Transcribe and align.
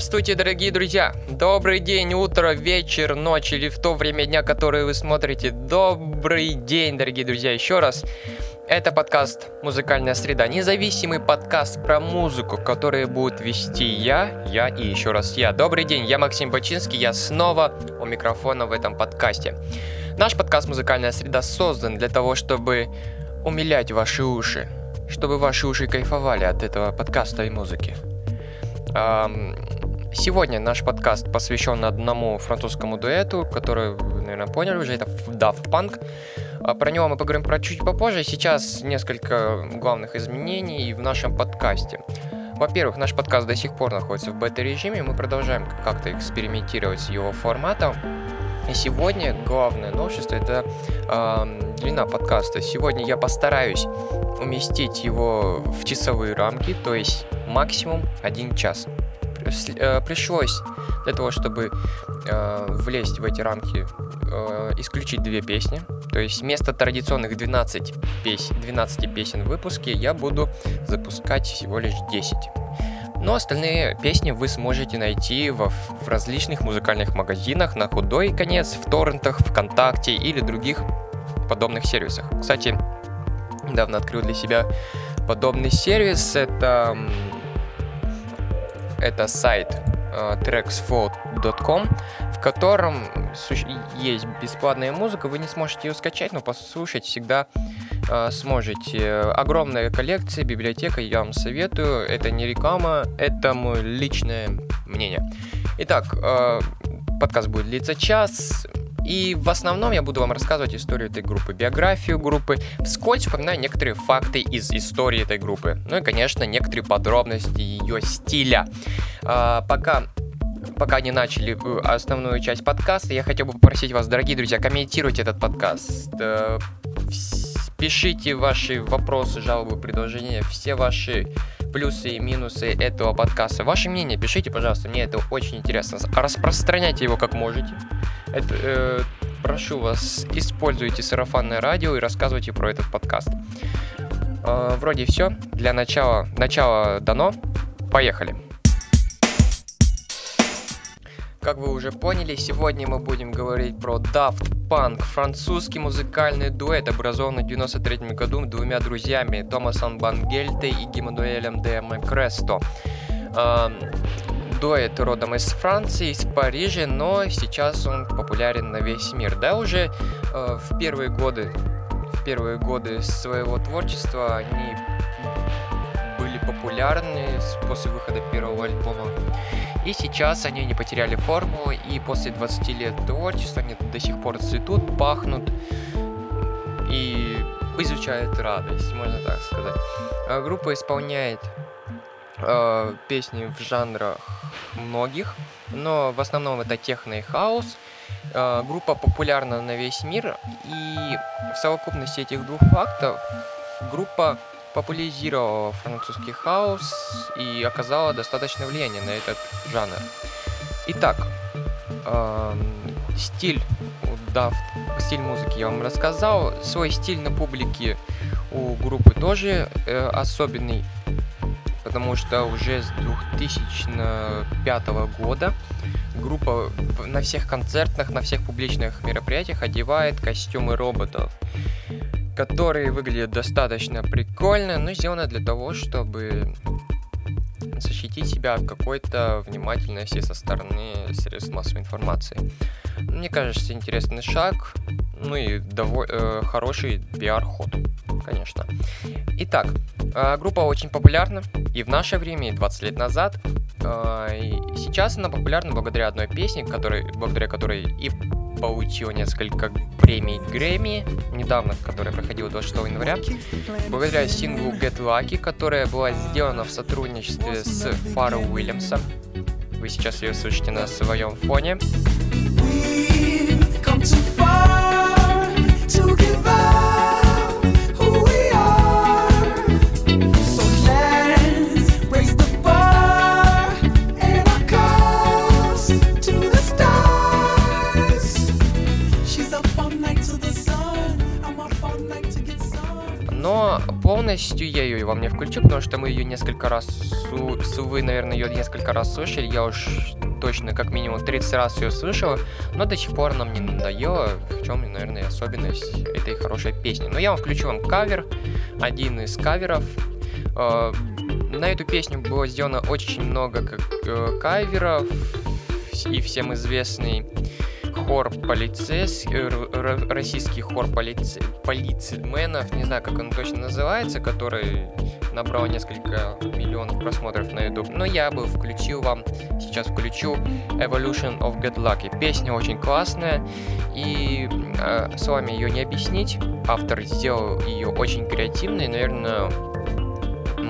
Здравствуйте, 0.00 0.34
дорогие 0.34 0.70
друзья! 0.70 1.12
Добрый 1.28 1.78
день, 1.78 2.14
утро, 2.14 2.54
вечер, 2.54 3.14
ночь 3.14 3.52
или 3.52 3.68
в 3.68 3.78
то 3.78 3.92
время 3.92 4.24
дня, 4.24 4.42
которое 4.42 4.86
вы 4.86 4.94
смотрите. 4.94 5.50
Добрый 5.50 6.54
день, 6.54 6.96
дорогие 6.96 7.26
друзья, 7.26 7.52
еще 7.52 7.80
раз. 7.80 8.06
Это 8.66 8.92
подкаст 8.92 9.48
«Музыкальная 9.62 10.14
среда», 10.14 10.48
независимый 10.48 11.20
подкаст 11.20 11.82
про 11.82 12.00
музыку, 12.00 12.56
который 12.56 13.04
будет 13.04 13.42
вести 13.42 13.84
я, 13.84 14.42
я 14.46 14.68
и 14.68 14.86
еще 14.86 15.12
раз 15.12 15.36
я. 15.36 15.52
Добрый 15.52 15.84
день, 15.84 16.06
я 16.06 16.18
Максим 16.18 16.50
Бачинский, 16.50 16.98
я 16.98 17.12
снова 17.12 17.74
у 18.00 18.06
микрофона 18.06 18.64
в 18.64 18.72
этом 18.72 18.96
подкасте. 18.96 19.54
Наш 20.16 20.34
подкаст 20.34 20.66
«Музыкальная 20.66 21.12
среда» 21.12 21.42
создан 21.42 21.98
для 21.98 22.08
того, 22.08 22.36
чтобы 22.36 22.88
умилять 23.44 23.92
ваши 23.92 24.24
уши, 24.24 24.66
чтобы 25.10 25.36
ваши 25.36 25.66
уши 25.66 25.86
кайфовали 25.86 26.44
от 26.44 26.62
этого 26.62 26.90
подкаста 26.90 27.44
и 27.44 27.50
музыки. 27.50 27.94
Сегодня 30.12 30.58
наш 30.58 30.82
подкаст 30.82 31.30
посвящен 31.30 31.84
одному 31.84 32.38
французскому 32.38 32.98
дуэту, 32.98 33.46
который 33.50 33.94
вы, 33.94 34.22
наверное, 34.22 34.48
поняли 34.48 34.76
уже, 34.76 34.94
это 34.94 35.04
Daft 35.04 35.68
Punk. 35.70 36.04
А, 36.60 36.74
про 36.74 36.90
него 36.90 37.08
мы 37.08 37.16
поговорим 37.16 37.44
про 37.44 37.60
чуть 37.60 37.78
попозже. 37.78 38.24
Сейчас 38.24 38.82
несколько 38.82 39.68
главных 39.72 40.16
изменений 40.16 40.92
в 40.94 41.00
нашем 41.00 41.36
подкасте. 41.36 42.00
Во-первых, 42.56 42.96
наш 42.96 43.14
подкаст 43.14 43.46
до 43.46 43.54
сих 43.54 43.76
пор 43.76 43.92
находится 43.92 44.32
в 44.32 44.34
бета-режиме, 44.34 45.02
мы 45.02 45.14
продолжаем 45.14 45.66
как-то 45.84 46.12
экспериментировать 46.12 47.00
с 47.00 47.08
его 47.08 47.30
форматом. 47.32 47.94
И 48.68 48.74
сегодня 48.74 49.34
главное 49.46 49.92
новшество 49.92 50.34
это 50.34 50.64
э, 51.08 51.76
длина 51.78 52.04
подкаста. 52.06 52.60
Сегодня 52.60 53.06
я 53.06 53.16
постараюсь 53.16 53.86
уместить 54.40 55.04
его 55.04 55.62
в 55.64 55.84
часовые 55.84 56.34
рамки, 56.34 56.74
то 56.84 56.94
есть 56.94 57.26
максимум 57.46 58.02
один 58.22 58.54
час. 58.54 58.86
Э, 59.42 60.00
пришлось 60.00 60.62
для 61.04 61.12
того, 61.12 61.30
чтобы 61.30 61.70
э, 62.26 62.66
влезть 62.68 63.18
в 63.18 63.24
эти 63.24 63.40
рамки, 63.40 63.86
э, 64.30 64.72
исключить 64.78 65.22
две 65.22 65.40
песни. 65.40 65.80
То 66.10 66.18
есть 66.18 66.42
вместо 66.42 66.72
традиционных 66.72 67.36
12, 67.36 67.94
пес 68.24 68.48
12 68.62 69.14
песен 69.14 69.44
в 69.44 69.48
выпуске 69.48 69.92
я 69.92 70.14
буду 70.14 70.48
запускать 70.88 71.46
всего 71.46 71.78
лишь 71.78 71.94
10. 72.10 72.34
Но 73.22 73.34
остальные 73.34 73.98
песни 74.02 74.30
вы 74.30 74.48
сможете 74.48 74.96
найти 74.98 75.50
во, 75.50 75.68
в 75.68 76.08
различных 76.08 76.62
музыкальных 76.62 77.14
магазинах 77.14 77.76
на 77.76 77.86
худой 77.86 78.34
конец, 78.34 78.74
в 78.74 78.90
торрентах, 78.90 79.40
ВКонтакте 79.40 80.12
или 80.12 80.40
других 80.40 80.82
подобных 81.48 81.84
сервисах. 81.84 82.24
Кстати, 82.40 82.78
недавно 83.68 83.98
открыл 83.98 84.22
для 84.22 84.34
себя 84.34 84.66
подобный 85.28 85.70
сервис. 85.70 86.34
Это 86.34 86.96
это 89.00 89.26
сайт 89.26 89.80
tracksfold.com, 90.12 91.88
в 92.32 92.40
котором 92.40 93.04
есть 93.96 94.26
бесплатная 94.42 94.92
музыка, 94.92 95.28
вы 95.28 95.38
не 95.38 95.46
сможете 95.46 95.88
ее 95.88 95.94
скачать, 95.94 96.32
но 96.32 96.40
послушать 96.40 97.04
всегда 97.04 97.46
uh, 98.10 98.30
сможете. 98.30 99.20
Огромная 99.20 99.90
коллекция, 99.90 100.44
библиотека, 100.44 101.00
я 101.00 101.20
вам 101.20 101.32
советую. 101.32 102.06
Это 102.08 102.30
не 102.30 102.46
реклама, 102.46 103.04
это 103.18 103.54
мое 103.54 103.82
личное 103.82 104.50
мнение. 104.86 105.20
Итак, 105.78 106.12
uh, 106.14 106.62
подкаст 107.20 107.48
будет 107.48 107.66
длиться 107.66 107.94
час. 107.94 108.66
И 109.04 109.34
в 109.34 109.48
основном 109.48 109.92
я 109.92 110.02
буду 110.02 110.20
вам 110.20 110.32
рассказывать 110.32 110.74
историю 110.74 111.10
этой 111.10 111.22
группы, 111.22 111.52
биографию 111.52 112.18
группы, 112.18 112.56
вскользь 112.84 113.26
вспоминаю 113.26 113.58
некоторые 113.58 113.94
факты 113.94 114.40
из 114.40 114.70
истории 114.70 115.22
этой 115.22 115.38
группы. 115.38 115.78
Ну 115.88 115.96
и, 115.96 116.02
конечно, 116.02 116.44
некоторые 116.44 116.84
подробности 116.84 117.60
ее 117.60 118.00
стиля. 118.02 118.66
А, 119.22 119.62
пока 119.62 120.04
пока 120.76 121.00
не 121.00 121.10
начали 121.10 121.56
э, 121.62 121.80
основную 121.80 122.40
часть 122.40 122.64
подкаста, 122.64 123.12
я 123.12 123.22
хотел 123.22 123.46
бы 123.46 123.52
попросить 123.52 123.92
вас, 123.92 124.06
дорогие 124.08 124.36
друзья, 124.36 124.58
комментируйте 124.58 125.22
этот 125.22 125.38
подкаст. 125.40 126.12
Э, 126.18 126.58
пишите 127.78 128.34
ваши 128.34 128.82
вопросы, 128.82 129.40
жалобы, 129.40 129.80
предложения, 129.80 130.42
все 130.42 130.74
ваши 130.74 131.28
плюсы 131.72 132.10
и 132.10 132.18
минусы 132.18 132.72
этого 132.72 133.14
подкаста. 133.14 133.64
Ваше 133.64 133.88
мнение 133.88 134.18
пишите, 134.18 134.50
пожалуйста, 134.50 134.88
мне 134.88 135.02
это 135.02 135.18
очень 135.30 135.58
интересно. 135.58 135.98
Распространяйте 136.14 137.04
его 137.04 137.16
как 137.16 137.32
можете. 137.32 137.74
Это, 138.32 138.54
э, 138.62 139.00
прошу 139.42 139.80
вас, 139.80 140.24
используйте 140.32 141.02
сарафанное 141.02 141.60
радио 141.60 141.96
и 141.96 142.00
рассказывайте 142.00 142.52
про 142.52 142.70
этот 142.70 142.88
подкаст. 142.90 143.28
Э, 144.44 144.76
вроде 144.78 145.04
все. 145.04 145.30
Для 145.52 145.72
начала, 145.72 146.28
начала 146.38 147.00
дано. 147.00 147.32
Поехали. 147.90 148.36
Как 151.40 151.56
вы 151.56 151.72
уже 151.72 151.90
поняли, 151.90 152.36
сегодня 152.36 152.86
мы 152.86 153.00
будем 153.00 153.32
говорить 153.32 153.80
про 153.80 153.96
Daft 153.96 154.68
Punk, 154.68 155.02
французский 155.02 155.80
музыкальный 155.80 156.50
дуэт, 156.50 156.88
образованный 156.88 157.42
в 157.42 157.46
93 157.46 158.14
году 158.14 158.44
двумя 158.44 158.78
друзьями 158.78 159.42
Томасом 159.42 159.98
Бангельте 159.98 160.68
и 160.68 160.84
Гимануэлем 160.94 161.62
де 161.62 161.82
Кресто. 162.06 162.60
Дуэт 164.60 165.00
родом 165.00 165.34
из 165.34 165.46
Франции, 165.46 166.10
из 166.10 166.26
Парижа, 166.26 166.86
но 166.86 167.26
сейчас 167.28 167.86
он 167.86 168.06
популярен 168.06 168.70
на 168.70 168.78
весь 168.78 169.12
мир. 169.14 169.34
Да, 169.36 169.56
уже 169.56 169.90
э, 170.34 170.58
в 170.58 170.78
первые 170.78 171.08
годы, 171.08 171.50
в 172.12 172.24
первые 172.24 172.58
годы 172.58 173.00
своего 173.02 173.58
творчества 173.58 174.36
они 174.36 174.76
были 176.18 176.38
популярны 176.38 177.26
после 177.66 177.90
выхода 177.90 178.20
первого 178.30 178.66
альбома. 178.66 179.06
И 179.86 179.94
сейчас 179.94 180.44
они 180.44 180.66
не 180.66 180.74
потеряли 180.74 181.14
форму, 181.14 181.72
и 181.90 181.98
после 182.00 182.30
20 182.30 182.68
лет 182.78 182.94
творчества 183.06 183.62
они 183.62 183.76
до 183.90 183.98
сих 183.98 184.20
пор 184.20 184.38
цветут, 184.38 184.98
пахнут 184.98 185.50
и 186.90 187.38
изучают 187.78 188.38
радость, 188.38 188.92
можно 188.92 189.18
так 189.24 189.40
сказать. 189.40 189.76
А 190.28 190.42
группа 190.42 190.74
исполняет 190.74 191.40
э, 192.42 192.94
песни 193.08 193.46
в 193.46 193.60
жанрах 193.60 194.18
многих, 194.74 195.34
но 195.68 196.12
в 196.12 196.20
основном 196.20 196.60
это 196.60 196.76
техно 196.76 197.14
и 197.14 197.20
хаос. 197.22 197.76
Э, 198.34 198.62
группа 198.66 198.94
популярна 198.94 199.62
на 199.62 199.76
весь 199.76 200.04
мир, 200.04 200.36
и 200.64 201.16
в 201.54 201.56
совокупности 201.56 202.20
этих 202.20 202.44
двух 202.46 202.60
фактов 202.72 203.20
группа 203.90 204.38
популяризировала 204.74 205.72
французский 205.72 206.32
хаос 206.32 207.30
и 207.36 207.62
оказала 207.62 208.12
достаточное 208.12 208.66
влияние 208.66 209.02
на 209.02 209.10
этот 209.10 209.38
жанр. 209.72 209.96
Итак, 210.88 211.16
э, 212.06 212.54
стиль 213.16 213.62
Daft, 214.34 214.54
стиль 215.00 215.20
музыки 215.20 215.58
я 215.58 215.66
вам 215.66 215.82
рассказал. 215.82 216.52
Свой 216.62 216.90
стиль 216.90 217.20
на 217.20 217.32
публике 217.32 217.96
у 218.52 218.74
группы 218.74 219.12
тоже 219.12 219.68
э, 219.86 220.08
особенный, 220.08 220.84
потому 221.90 222.14
что 222.14 222.44
уже 222.44 222.82
с 222.82 222.92
2005 223.36 224.88
года 225.18 225.52
группа 226.14 226.70
на 227.04 227.20
всех 227.20 227.48
концертах, 227.48 228.10
на 228.10 228.20
всех 228.20 228.42
публичных 228.42 229.02
мероприятиях 229.02 229.64
одевает 229.64 230.20
костюмы 230.20 230.76
роботов 230.76 231.32
которые 232.36 232.90
выглядят 232.90 233.32
достаточно 233.32 234.02
прикольно, 234.02 234.78
но 234.78 234.94
сделаны 234.94 235.26
для 235.26 235.44
того, 235.44 235.74
чтобы 235.74 236.54
защитить 237.78 238.28
себя 238.28 238.54
от 238.54 238.66
какой-то 238.66 239.44
внимательности 239.46 240.20
со 240.20 240.32
стороны 240.32 240.94
средств 241.12 241.52
массовой 241.52 241.80
информации. 241.80 242.38
Мне 243.00 243.28
кажется, 243.28 243.72
интересный 243.72 244.22
шаг, 244.22 244.74
ну 245.22 245.36
и 245.36 245.58
довольно 245.58 246.12
э, 246.12 246.42
хороший 246.44 246.98
пиар-ход, 246.98 247.68
конечно. 248.24 248.66
Итак, 249.38 249.68
э, 250.14 250.36
группа 250.38 250.60
очень 250.60 250.88
популярна 250.88 251.42
и 251.74 251.82
в 251.82 251.88
наше 251.88 252.18
время, 252.18 252.48
и 252.48 252.52
20 252.52 252.82
лет 252.82 252.98
назад. 252.98 253.38
Э, 253.82 254.28
и 254.34 254.76
сейчас 254.76 255.16
она 255.18 255.28
популярна 255.28 255.72
благодаря 255.72 256.08
одной 256.08 256.26
песне, 256.26 256.64
которой, 256.64 257.04
благодаря 257.12 257.48
которой 257.48 257.84
и 258.00 258.10
получила 258.60 259.10
несколько 259.10 259.72
премий 259.98 260.38
Грэмми, 260.50 261.04
недавно, 261.34 261.74
которая 261.82 262.12
проходила 262.12 262.50
26 262.50 262.88
января, 262.88 263.16
благодаря 263.88 264.28
синглу 264.28 264.72
Get 264.72 264.98
Lucky, 264.98 265.38
которая 265.38 265.86
была 265.86 266.12
сделана 266.12 266.64
в 266.64 266.70
сотрудничестве 266.70 267.64
с 267.64 267.90
Фаро 268.14 268.38
Уильямсом. 268.38 269.00
Вы 269.78 269.88
сейчас 269.88 270.22
ее 270.22 270.34
слышите 270.34 270.70
на 270.70 270.86
своем 270.86 271.36
фоне. 271.36 271.78
love. 276.60 277.09
Полностью 294.10 294.68
ею 294.68 295.06
вам 295.06 295.20
не 295.20 295.28
включу, 295.28 295.62
потому 295.62 295.80
что 295.80 295.96
мы 295.96 296.08
ее 296.08 296.24
несколько 296.24 296.68
раз, 296.68 296.84
вы, 297.30 298.02
наверное, 298.02 298.36
ее 298.36 298.52
несколько 298.52 298.92
раз 298.92 299.14
слышали, 299.14 299.46
я 299.46 299.62
уж 299.62 299.86
точно 300.40 300.74
как 300.74 300.90
минимум 300.90 301.24
30 301.24 301.52
раз 301.52 301.80
ее 301.80 301.92
слышал, 301.92 302.36
но 302.74 302.86
до 302.86 302.96
сих 302.96 303.14
пор 303.14 303.30
она 303.30 303.44
мне 303.44 303.60
надоела, 303.60 304.30
в 304.50 304.64
чем, 304.64 304.82
наверное, 304.92 305.28
особенность 305.28 305.96
этой 306.08 306.34
хорошей 306.34 306.72
песни. 306.72 307.06
Но 307.06 307.20
я 307.20 307.30
вам 307.30 307.38
включу 307.38 307.68
вам 307.68 307.84
кавер, 307.84 308.26
один 308.80 309.20
из 309.20 309.36
каверов. 309.36 309.84
Э, 310.56 310.92
на 311.52 311.66
эту 311.66 311.84
песню 311.84 312.18
было 312.18 312.48
сделано 312.48 312.80
очень 312.88 313.22
много 313.22 313.78
э, 314.06 314.38
каверов, 314.42 315.06
и 316.06 316.20
всем 316.20 316.52
известный 316.54 317.24
хор 318.10 318.28
полицейских, 318.28 319.52
э, 319.72 319.98
российский 320.08 320.62
хор 320.62 320.88
полице, 320.88 321.40
полицейменов, 321.62 322.72
не 322.74 322.82
знаю, 322.82 323.04
как 323.04 323.16
он 323.16 323.30
точно 323.30 323.58
называется, 323.58 324.18
который 324.18 324.88
набрал 325.32 325.66
несколько 325.66 326.36
миллионов 326.42 326.98
просмотров 326.98 327.52
на 327.52 327.60
YouTube. 327.60 327.88
Но 327.90 328.04
я 328.04 328.32
бы 328.32 328.48
включил 328.48 329.00
вам, 329.00 329.22
сейчас 329.60 329.86
включу 329.86 330.34
Evolution 330.70 331.38
of 331.38 331.60
Get 331.62 331.76
Lucky. 331.76 332.10
Песня 332.18 332.52
очень 332.52 332.80
классная, 332.80 333.46
и 333.94 334.48
э, 334.80 335.16
с 335.16 335.28
вами 335.28 335.52
ее 335.52 335.70
не 335.70 335.82
объяснить. 335.82 336.36
Автор 336.66 337.00
сделал 337.02 337.60
ее 337.60 337.90
очень 337.90 338.26
креативной, 338.26 338.88
наверное, 338.88 339.48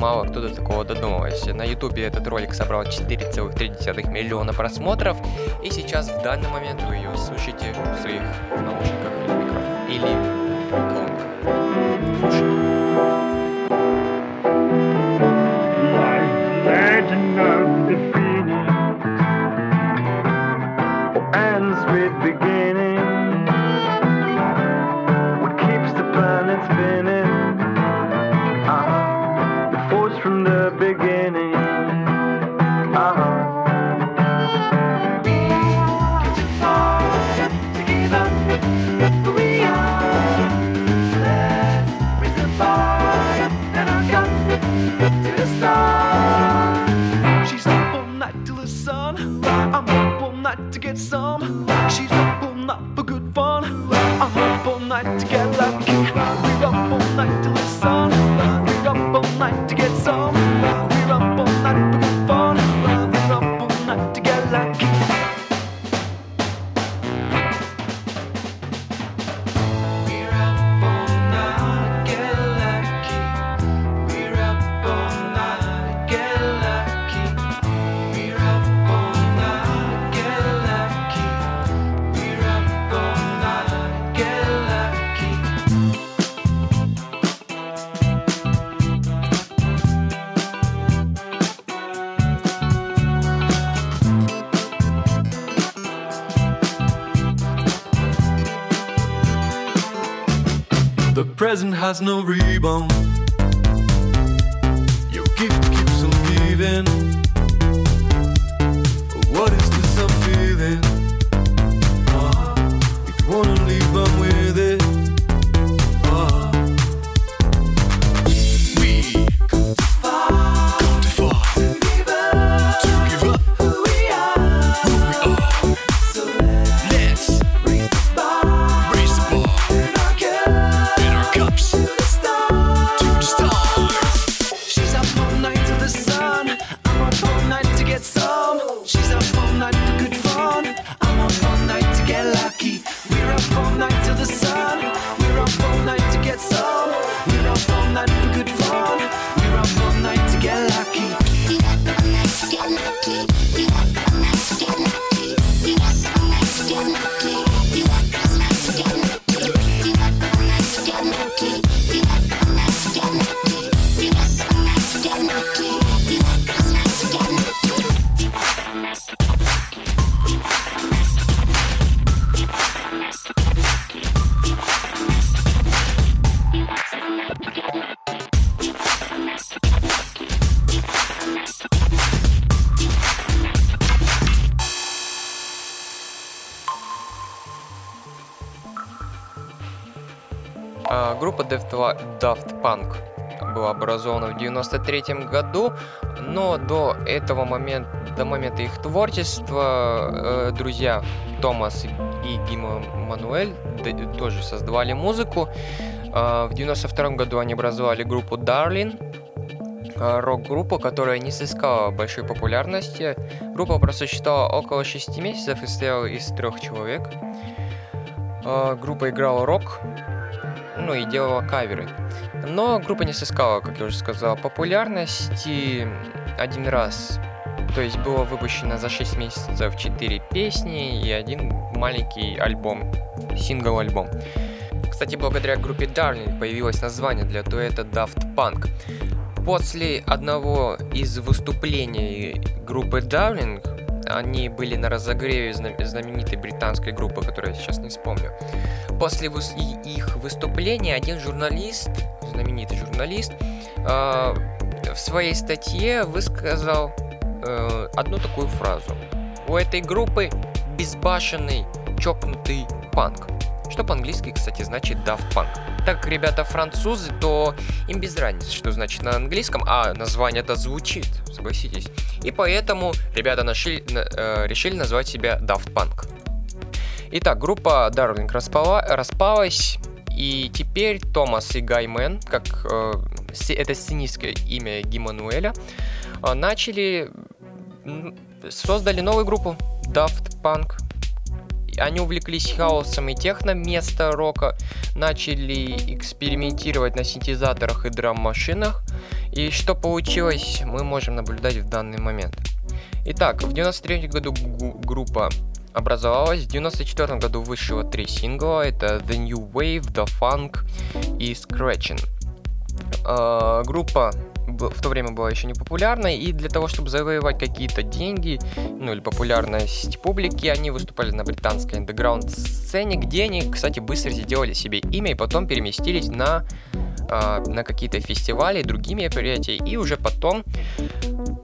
мало 0.01 0.25
кто 0.25 0.41
до 0.41 0.49
такого 0.49 0.85
додумывался. 0.85 1.55
На 1.55 1.63
ютубе 1.63 2.05
этот 2.05 2.27
ролик 2.27 2.55
собрал 2.55 2.85
4,3 2.85 4.11
миллиона 4.11 4.53
просмотров, 4.53 5.19
и 5.63 5.71
сейчас 5.71 6.09
в 6.09 6.23
данный 6.23 6.49
момент 6.49 6.83
вы 6.83 6.97
ее 6.97 7.17
слушаете 7.17 7.73
в 7.73 8.01
своих 8.01 8.23
наушниках 8.51 9.40
to 55.03 55.27
go. 55.27 55.40
Present 101.51 101.75
has 101.75 102.01
no 102.01 102.23
rebound. 102.23 103.10
Daft 192.21 192.61
Punk 192.63 192.97
была 193.55 193.71
образована 193.71 194.29
в 194.29 194.39
93 194.39 195.03
году, 195.31 195.73
но 196.21 196.59
до 196.59 196.97
этого 197.07 197.45
момента, 197.45 197.91
до 198.17 198.25
момента 198.25 198.63
их 198.63 198.81
творчества, 198.83 200.11
э, 200.13 200.53
друзья 200.53 201.03
Томас 201.41 201.85
и 201.85 202.51
Гима 202.51 202.81
Мануэль 203.09 203.55
тоже 204.19 204.43
создавали 204.43 204.93
музыку. 204.93 205.49
Э, 206.13 206.49
в 206.51 206.55
92 206.55 207.11
году 207.11 207.39
они 207.39 207.55
образовали 207.55 208.03
группу 208.03 208.37
Darlin, 208.37 208.99
э, 209.97 210.21
рок-группу, 210.21 210.79
которая 210.79 211.19
не 211.19 211.31
сыскала 211.31 211.91
большой 211.91 212.25
популярности. 212.25 213.17
Группа 213.55 213.79
просуществовала 213.79 214.49
около 214.49 214.85
6 214.85 215.19
месяцев 215.19 215.63
и 215.63 215.67
состояла 215.67 216.07
из 216.07 216.27
трех 216.27 216.61
человек. 216.61 217.03
Э, 218.45 218.77
группа 218.81 219.11
играла 219.11 219.47
рок, 219.47 219.81
ну 220.81 220.95
и 220.95 221.05
делала 221.05 221.43
каверы. 221.43 221.89
Но 222.47 222.81
группа 222.81 223.03
не 223.03 223.13
сыскала, 223.13 223.61
как 223.61 223.79
я 223.79 223.87
уже 223.87 223.97
сказал, 223.97 224.37
популярности 224.37 225.87
один 226.39 226.69
раз. 226.69 227.21
То 227.75 227.83
есть 227.83 227.99
было 227.99 228.25
выпущено 228.25 228.79
за 228.79 228.89
6 228.89 229.17
месяцев 229.17 229.77
4 229.77 230.23
песни 230.31 231.07
и 231.07 231.13
один 231.13 231.53
маленький 231.75 232.37
альбом, 232.37 232.93
сингл-альбом. 233.37 234.09
Кстати, 234.91 235.17
благодаря 235.17 235.57
группе 235.57 235.87
Darling 235.87 236.39
появилось 236.39 236.83
название 236.83 237.25
для 237.25 237.43
дуэта 237.43 237.83
Daft 237.83 238.35
Punk. 238.35 238.69
После 239.45 240.03
одного 240.07 240.77
из 240.93 241.19
выступлений 241.19 242.43
группы 242.67 242.99
Darling 242.99 243.80
Они 244.07 244.49
были 244.49 244.77
на 244.77 244.89
разогреве 244.89 245.53
знаменитой 245.53 246.39
британской 246.39 246.93
группы, 246.93 247.23
которую 247.23 247.55
я 247.55 247.61
сейчас 247.61 247.79
не 247.79 247.89
вспомню. 247.89 248.33
После 248.99 249.29
их 249.29 250.17
выступления 250.17 250.95
один 250.95 251.19
журналист, 251.19 251.91
знаменитый 252.33 252.79
журналист, 252.79 253.33
э, 253.77 254.35
в 254.93 254.99
своей 254.99 255.35
статье 255.35 256.05
высказал 256.05 256.93
э, 257.43 257.89
одну 257.95 258.19
такую 258.19 258.49
фразу. 258.49 258.95
У 259.47 259.57
этой 259.57 259.81
группы 259.81 260.31
безбашенный, 260.77 261.67
чокнутый 261.99 262.67
панк. 262.93 263.27
Что 263.71 263.85
по-английски, 263.85 264.33
кстати, 264.33 264.63
значит 264.63 264.99
Daft 264.99 265.33
Punk. 265.33 265.49
Так 265.87 266.01
как 266.01 266.09
ребята 266.09 266.45
французы, 266.45 267.13
то 267.21 267.55
им 267.89 268.01
без 268.01 268.17
разницы, 268.17 268.53
что 268.53 268.73
значит 268.73 269.03
на 269.03 269.15
английском, 269.15 269.63
а 269.67 269.95
название 269.95 270.43
это 270.43 270.57
звучит, 270.57 271.07
согласитесь. 271.33 271.87
И 272.23 272.33
поэтому 272.33 272.93
ребята 273.15 273.45
нашли, 273.45 273.85
э, 273.89 274.47
решили 274.47 274.77
назвать 274.77 275.09
себя 275.09 275.39
Daft 275.41 275.73
Punk. 275.73 276.09
Итак, 277.13 277.39
группа 277.39 277.91
Darling 277.93 278.31
распала, 278.31 278.83
распалась, 278.83 279.79
и 280.17 280.51
теперь 280.53 281.01
Томас 281.01 281.55
и 281.57 281.61
Гаймен, 281.61 282.21
как 282.21 282.45
э, 282.71 282.93
это 283.49 283.75
сценическое 283.75 284.35
имя 284.49 284.83
Гимануэля, 284.83 285.55
э, 286.23 286.35
начали, 286.35 287.11
создали 288.49 289.01
новую 289.01 289.25
группу 289.25 289.57
Daft 289.87 290.41
Punk. 290.43 290.75
Они 291.79 292.01
увлеклись 292.01 292.53
хаосом 292.53 293.09
и 293.09 293.15
техно 293.15 293.53
вместо 293.53 294.13
рока, 294.13 294.57
начали 294.95 295.95
экспериментировать 295.95 296.97
на 296.97 297.05
синтезаторах 297.05 297.87
и 297.87 297.91
драм-машинах. 297.91 298.83
И 299.33 299.51
что 299.51 299.75
получилось, 299.75 300.63
мы 300.65 300.85
можем 300.85 301.17
наблюдать 301.17 301.57
в 301.57 301.69
данный 301.69 301.99
момент. 301.99 302.37
Итак, 303.07 303.43
в 303.43 303.53
93 303.53 304.09
году 304.09 304.35
группа 304.85 305.31
образовалась. 305.73 306.45
В 306.45 306.49
94 306.49 307.17
году 307.17 307.43
вышло 307.43 307.85
три 307.85 308.07
сингла. 308.07 308.67
Это 308.67 308.97
The 308.97 309.17
New 309.17 309.49
Wave, 309.53 309.93
The 309.93 310.09
Funk 310.21 310.59
и 311.19 311.33
Scratching. 311.33 312.01
Э, 313.07 313.63
группа 313.65 314.13
в 314.57 314.81
то 314.81 314.89
время 314.89 315.13
была 315.13 315.31
еще 315.31 315.47
не 315.47 315.55
популярной, 315.55 316.17
и 316.17 316.33
для 316.33 316.49
того, 316.49 316.69
чтобы 316.69 316.91
завоевать 316.91 317.39
какие-то 317.39 317.83
деньги, 317.83 318.39
ну 318.57 318.93
или 318.93 319.01
популярность 319.01 320.01
публики, 320.01 320.47
они 320.47 320.71
выступали 320.71 321.11
на 321.11 321.25
британской 321.25 321.79
андеграунд 321.79 322.31
сцене, 322.31 322.97
где 322.97 323.25
они, 323.25 323.51
кстати, 323.51 323.81
быстро 323.81 324.11
сделали 324.11 324.53
себе 324.53 324.79
имя 324.79 325.13
и 325.13 325.15
потом 325.15 325.47
переместились 325.47 326.09
на, 326.09 326.45
э, 327.09 327.45
на 327.47 327.65
какие-то 327.65 328.01
фестивали, 328.01 328.63
другие 328.63 328.97
мероприятия, 328.97 329.57
и 329.57 329.77
уже 329.77 329.97
потом, 329.97 330.45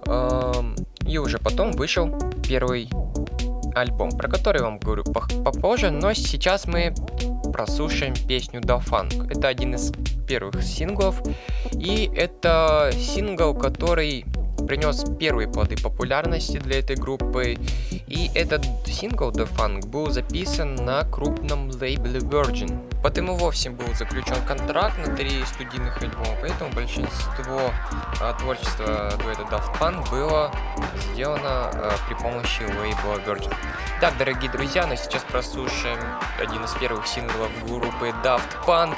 э, 0.06 0.52
и 1.06 1.18
уже 1.18 1.38
потом 1.38 1.72
вышел 1.72 2.16
первый 2.46 2.88
альбом, 3.76 4.10
про 4.10 4.28
который 4.28 4.58
я 4.58 4.64
вам 4.64 4.78
говорю 4.78 5.04
попозже, 5.04 5.90
но 5.90 6.14
сейчас 6.14 6.66
мы 6.66 6.94
прослушаем 7.52 8.14
песню 8.26 8.60
Da 8.60 8.82
Funk. 8.82 9.30
Это 9.30 9.48
один 9.48 9.74
из 9.74 9.92
первых 10.26 10.62
синглов, 10.62 11.22
и 11.72 12.10
это 12.14 12.90
сингл, 12.94 13.54
который 13.54 14.24
принес 14.66 15.04
первые 15.18 15.48
плоды 15.48 15.76
популярности 15.76 16.58
для 16.58 16.78
этой 16.78 16.96
группы. 16.96 17.56
И 18.06 18.30
этот 18.34 18.64
сингл 18.86 19.30
The 19.30 19.48
Funk 19.56 19.86
был 19.86 20.10
записан 20.10 20.74
на 20.76 21.04
крупном 21.04 21.70
лейбле 21.70 22.20
Virgin. 22.20 22.82
Потом 23.02 23.30
и 23.30 23.38
вовсе 23.38 23.70
был 23.70 23.86
заключен 23.94 24.36
контракт 24.46 24.96
на 24.98 25.14
три 25.14 25.44
студийных 25.44 26.00
альбома, 26.02 26.36
поэтому 26.40 26.72
большинство 26.72 27.70
а, 28.20 28.32
творчества 28.34 29.12
дуэта 29.22 29.42
Daft 29.42 29.78
Punk 29.78 30.10
было 30.10 30.50
сделано 31.12 31.70
а, 31.72 31.94
при 32.08 32.14
помощи 32.14 32.62
лейбла 32.62 33.20
Virgin. 33.26 33.52
Так, 34.00 34.16
дорогие 34.18 34.50
друзья, 34.50 34.86
но 34.86 34.94
сейчас 34.96 35.22
прослушаем 35.24 35.98
один 36.40 36.64
из 36.64 36.72
первых 36.74 37.06
синглов 37.06 37.50
группы 37.66 38.12
Daft 38.24 38.64
Punk 38.66 38.94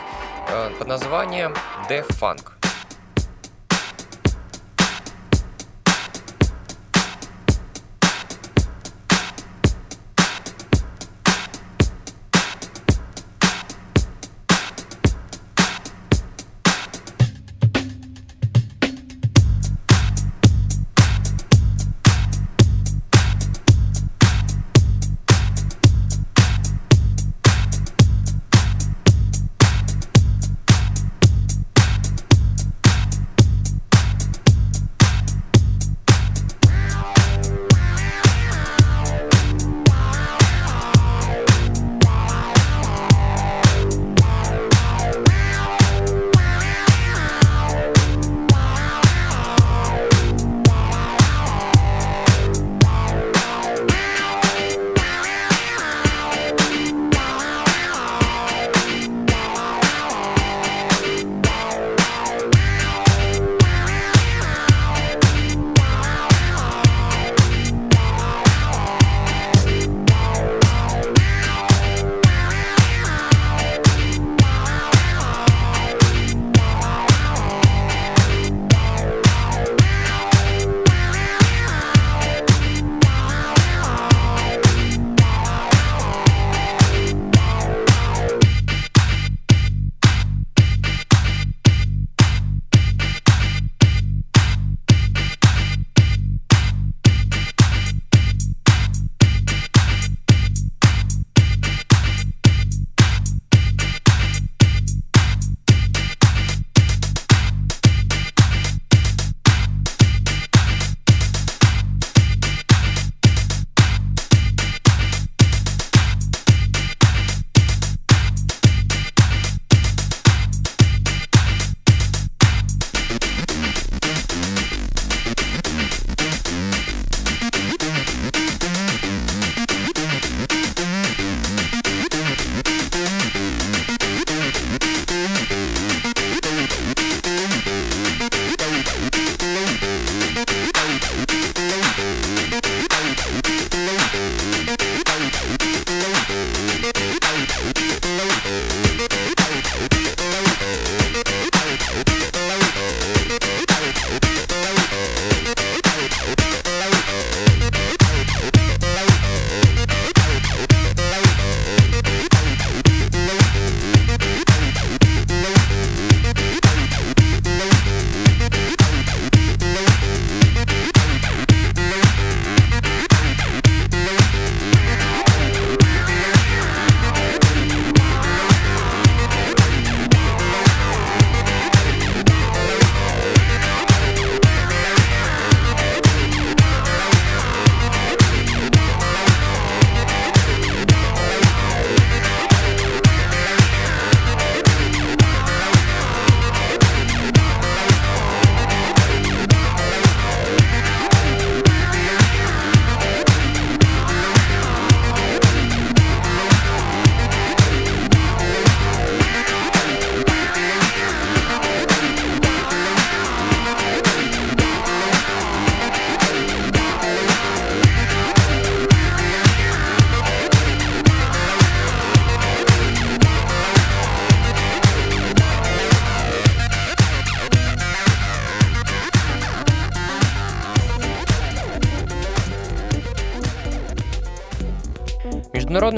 а, 0.51 0.71
под 0.79 0.89
названием 0.89 1.55
The 1.89 2.07
Funk. 2.09 2.58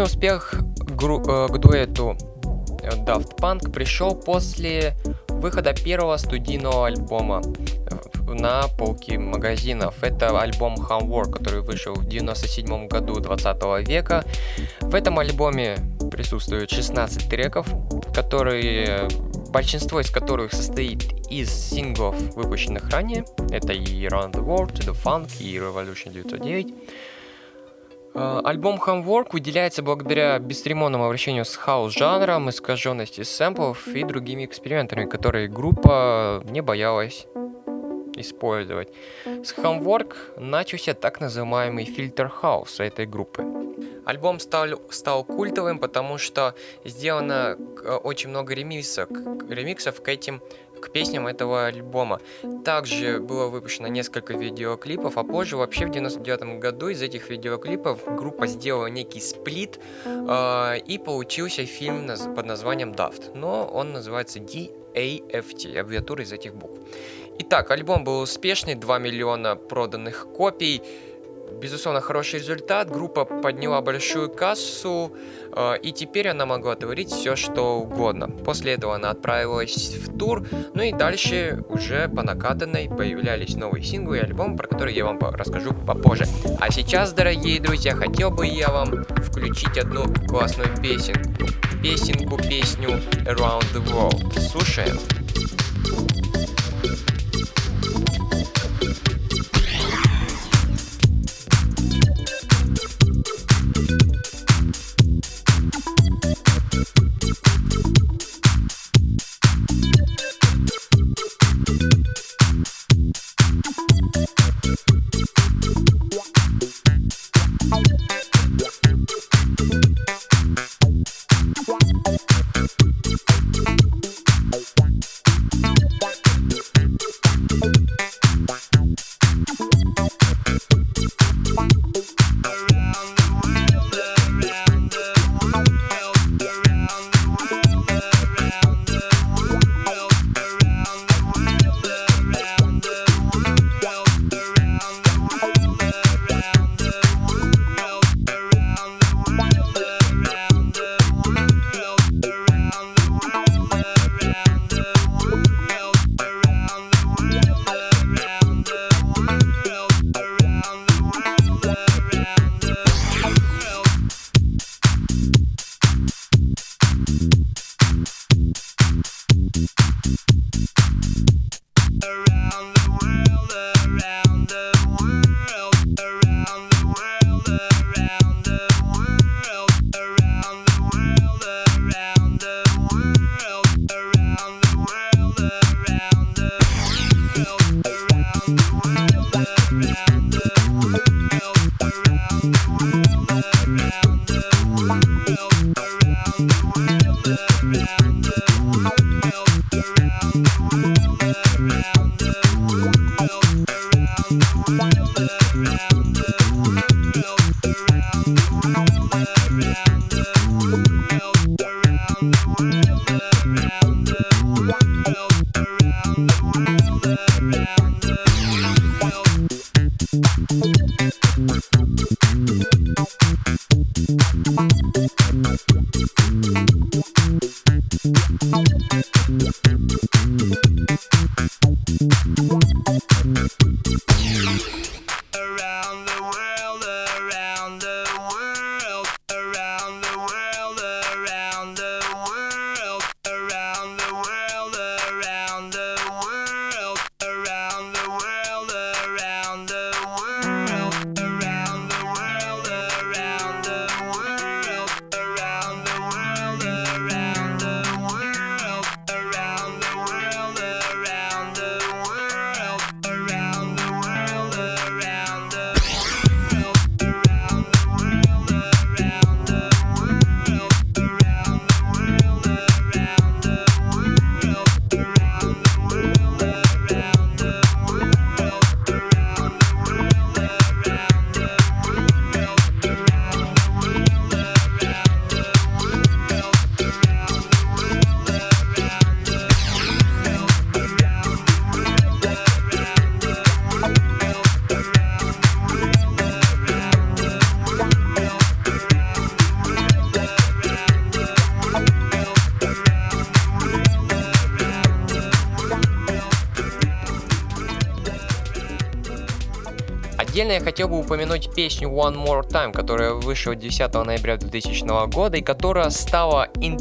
Международный 0.00 0.04
успех 0.04 0.54
гру- 0.96 1.22
э, 1.26 1.48
к 1.48 1.58
дуэту 1.58 2.16
Daft 3.06 3.36
Punk 3.38 3.70
пришел 3.70 4.14
после 4.14 4.94
выхода 5.28 5.74
первого 5.74 6.16
студийного 6.16 6.86
альбома 6.86 7.42
на 8.26 8.62
полки 8.78 9.16
магазинов. 9.18 10.02
Это 10.02 10.40
альбом 10.40 10.76
Homework, 10.76 11.32
который 11.32 11.60
вышел 11.60 11.94
в 11.94 12.06
97 12.06 12.88
году 12.88 13.20
20 13.20 13.82
века. 13.86 14.24
В 14.80 14.94
этом 14.94 15.18
альбоме 15.18 15.76
присутствует 16.10 16.70
16 16.70 17.28
треков, 17.28 17.66
которые 18.14 19.08
большинство 19.50 20.00
из 20.00 20.10
которых 20.10 20.52
состоит 20.52 21.12
из 21.30 21.50
синглов, 21.50 22.16
выпущенных 22.36 22.88
ранее. 22.90 23.24
Это 23.50 23.72
и 23.72 24.06
Around 24.06 24.32
the 24.32 24.44
World, 24.44 24.72
The 24.74 24.96
Funk 25.04 25.28
и 25.40 25.56
Revolution 25.56 26.12
909. 26.12 26.74
Э, 28.20 28.40
альбом 28.44 28.78
Homework 28.86 29.28
выделяется 29.32 29.82
благодаря 29.82 30.38
бесцеремонному 30.38 31.06
обращению 31.06 31.44
с 31.46 31.56
хаос-жанром, 31.56 32.50
искаженности 32.50 33.22
сэмплов 33.22 33.88
и 33.88 34.04
другими 34.04 34.44
экспериментами, 34.44 35.06
которые 35.06 35.48
группа 35.48 36.42
не 36.44 36.60
боялась 36.60 37.26
использовать. 38.16 38.88
С 39.24 39.54
Homework 39.54 40.38
начался 40.38 40.92
так 40.92 41.20
называемый 41.20 41.86
фильтр 41.86 42.28
хаоса 42.28 42.84
этой 42.84 43.06
группы. 43.06 43.42
Альбом 44.04 44.38
стал, 44.40 44.66
стал 44.90 45.24
культовым, 45.24 45.78
потому 45.78 46.18
что 46.18 46.54
сделано 46.84 47.56
э, 47.82 47.94
очень 47.94 48.28
много 48.28 48.54
ремиксов, 48.54 49.08
ремиксов 49.48 50.02
к 50.02 50.08
этим 50.08 50.42
к 50.80 50.90
песням 50.90 51.26
этого 51.26 51.66
альбома. 51.66 52.20
Также 52.64 53.20
было 53.20 53.48
выпущено 53.48 53.88
несколько 53.88 54.34
видеоклипов, 54.34 55.16
а 55.16 55.24
позже, 55.24 55.56
вообще 55.56 55.86
в 55.86 55.90
99 55.90 56.58
году 56.58 56.88
из 56.88 57.02
этих 57.02 57.30
видеоклипов 57.30 58.04
группа 58.16 58.46
сделала 58.46 58.86
некий 58.86 59.20
сплит, 59.20 59.78
э, 60.04 60.78
и 60.78 60.98
получился 60.98 61.64
фильм 61.66 62.08
под 62.34 62.46
названием 62.46 62.92
Daft, 62.92 63.32
но 63.34 63.66
он 63.66 63.92
называется 63.92 64.38
DAFT, 64.38 65.78
аббревиатура 65.78 66.22
из 66.22 66.32
этих 66.32 66.54
букв. 66.54 66.78
Итак, 67.42 67.70
альбом 67.70 68.04
был 68.04 68.20
успешный, 68.20 68.74
2 68.74 68.98
миллиона 68.98 69.56
проданных 69.56 70.26
копий, 70.36 70.82
безусловно, 71.60 72.00
хороший 72.00 72.40
результат. 72.40 72.90
Группа 72.90 73.24
подняла 73.24 73.80
большую 73.80 74.30
кассу, 74.30 75.12
э, 75.52 75.78
и 75.82 75.92
теперь 75.92 76.28
она 76.28 76.46
могла 76.46 76.74
творить 76.74 77.10
все, 77.10 77.36
что 77.36 77.78
угодно. 77.78 78.28
После 78.28 78.72
этого 78.72 78.94
она 78.94 79.10
отправилась 79.10 79.94
в 79.94 80.18
тур, 80.18 80.46
ну 80.74 80.82
и 80.82 80.92
дальше 80.92 81.62
уже 81.68 82.08
по 82.08 82.22
накатанной 82.22 82.88
появлялись 82.88 83.54
новые 83.54 83.84
синглы 83.84 84.18
и 84.18 84.20
альбомы, 84.20 84.56
про 84.56 84.66
которые 84.66 84.96
я 84.96 85.04
вам 85.04 85.18
расскажу 85.20 85.74
попозже. 85.86 86.24
А 86.58 86.70
сейчас, 86.70 87.12
дорогие 87.12 87.60
друзья, 87.60 87.94
хотел 87.94 88.30
бы 88.30 88.46
я 88.46 88.68
вам 88.68 89.04
включить 89.04 89.78
одну 89.78 90.04
классную 90.28 90.68
песенку. 90.82 91.46
Песенку, 91.82 92.36
песню 92.36 93.00
Around 93.26 93.64
the 93.74 93.84
World. 93.86 94.38
Слушаем. 94.38 95.19
Отдельно 310.40 310.52
я 310.54 310.60
хотел 310.60 310.88
бы 310.88 310.98
упомянуть 310.98 311.54
песню 311.54 311.90
One 311.90 312.16
More 312.16 312.48
Time, 312.48 312.72
которая 312.72 313.12
вышла 313.12 313.54
10 313.54 313.92
ноября 313.92 314.38
2000 314.38 315.10
года 315.10 315.36
и 315.36 315.42
которая 315.42 315.90
стала 315.90 316.48
ин... 316.62 316.78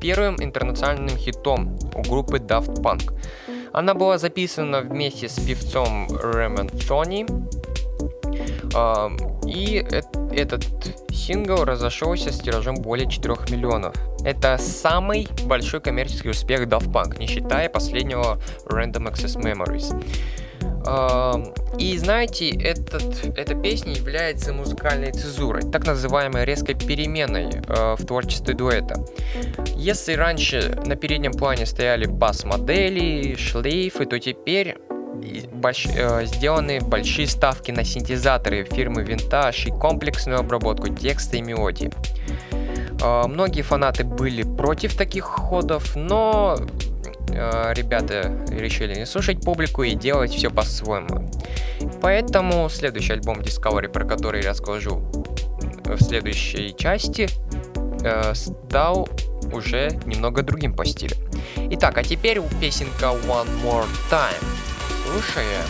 первым 0.00 0.42
интернациональным 0.42 1.18
хитом 1.18 1.78
у 1.94 2.00
группы 2.00 2.38
Daft 2.38 2.80
Punk. 2.80 3.12
Она 3.74 3.92
была 3.92 4.16
записана 4.16 4.80
вместе 4.80 5.28
с 5.28 5.38
певцом 5.38 6.08
Рэм 6.08 6.70
Тони, 6.88 7.26
и 9.46 9.86
этот 10.34 10.64
сингл 11.10 11.62
разошелся 11.62 12.32
с 12.32 12.38
тиражом 12.38 12.76
более 12.76 13.06
4 13.06 13.34
миллионов. 13.50 13.94
Это 14.24 14.56
самый 14.56 15.28
большой 15.44 15.82
коммерческий 15.82 16.30
успех 16.30 16.62
Daft 16.62 16.90
Punk, 16.90 17.18
не 17.18 17.26
считая 17.26 17.68
последнего 17.68 18.38
Random 18.64 19.12
Access 19.12 19.36
Memories. 19.38 19.92
И 21.78 21.98
знаете, 21.98 22.50
этот, 22.50 23.36
эта 23.36 23.54
песня 23.54 23.92
является 23.92 24.52
музыкальной 24.52 25.12
цезурой, 25.12 25.62
так 25.62 25.86
называемой 25.86 26.44
резкой 26.44 26.74
переменой 26.74 27.50
э, 27.68 27.96
в 27.98 28.06
творчестве 28.06 28.54
дуэта. 28.54 29.04
Если 29.74 30.14
раньше 30.14 30.80
на 30.86 30.96
переднем 30.96 31.32
плане 31.32 31.66
стояли 31.66 32.06
бас-модели, 32.06 33.36
шлейфы, 33.36 34.06
то 34.06 34.18
теперь 34.18 34.76
больш, 35.52 35.86
э, 35.86 36.24
сделаны 36.26 36.80
большие 36.80 37.26
ставки 37.26 37.70
на 37.70 37.84
синтезаторы 37.84 38.64
фирмы 38.64 39.02
Vintage 39.02 39.68
и 39.68 39.70
комплексную 39.70 40.40
обработку 40.40 40.88
текста 40.88 41.36
и 41.36 41.42
мелодии. 41.42 41.90
Э, 43.02 43.26
многие 43.26 43.62
фанаты 43.62 44.04
были 44.04 44.42
против 44.42 44.96
таких 44.96 45.24
ходов, 45.24 45.94
но 45.94 46.58
э, 47.28 47.72
ребята 47.74 48.44
решили 48.48 48.94
не 48.94 49.06
слушать 49.06 49.40
публику 49.40 49.82
и 49.82 49.94
делать 49.94 50.32
все 50.32 50.50
по-своему. 50.50 51.30
Поэтому 52.00 52.68
следующий 52.68 53.14
альбом 53.14 53.40
Discovery, 53.40 53.88
про 53.88 54.04
который 54.04 54.42
я 54.42 54.50
расскажу 54.50 55.02
в 55.84 56.00
следующей 56.02 56.74
части, 56.76 57.28
э, 58.02 58.34
стал 58.34 59.08
уже 59.52 59.90
немного 60.06 60.42
другим 60.42 60.74
по 60.74 60.84
стилю. 60.84 61.16
Итак, 61.70 61.98
а 61.98 62.02
теперь 62.02 62.40
песенка 62.60 63.06
One 63.06 63.48
More 63.62 63.86
Time. 64.10 64.44
Слушаем. 65.04 65.62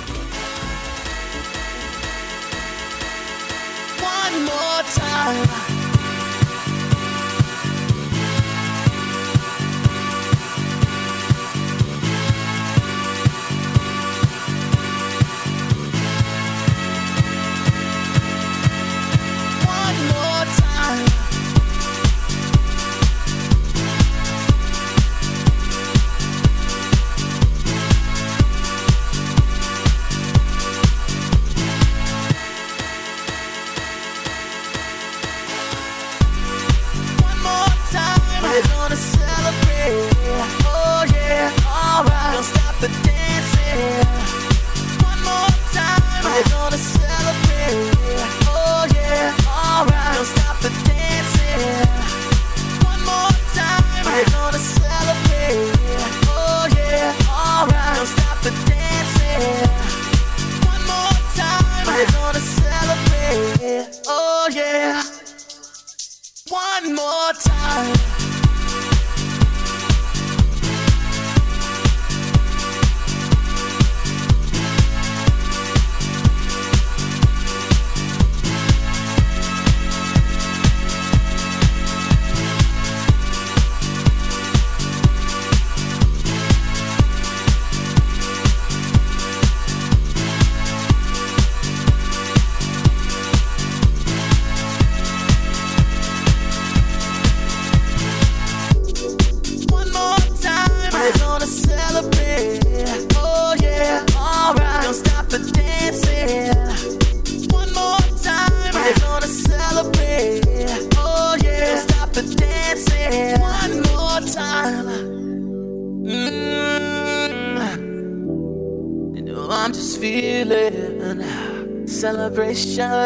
One 4.00 4.44
more 4.44 4.84
time. 4.94 5.75
mission 122.56 123.05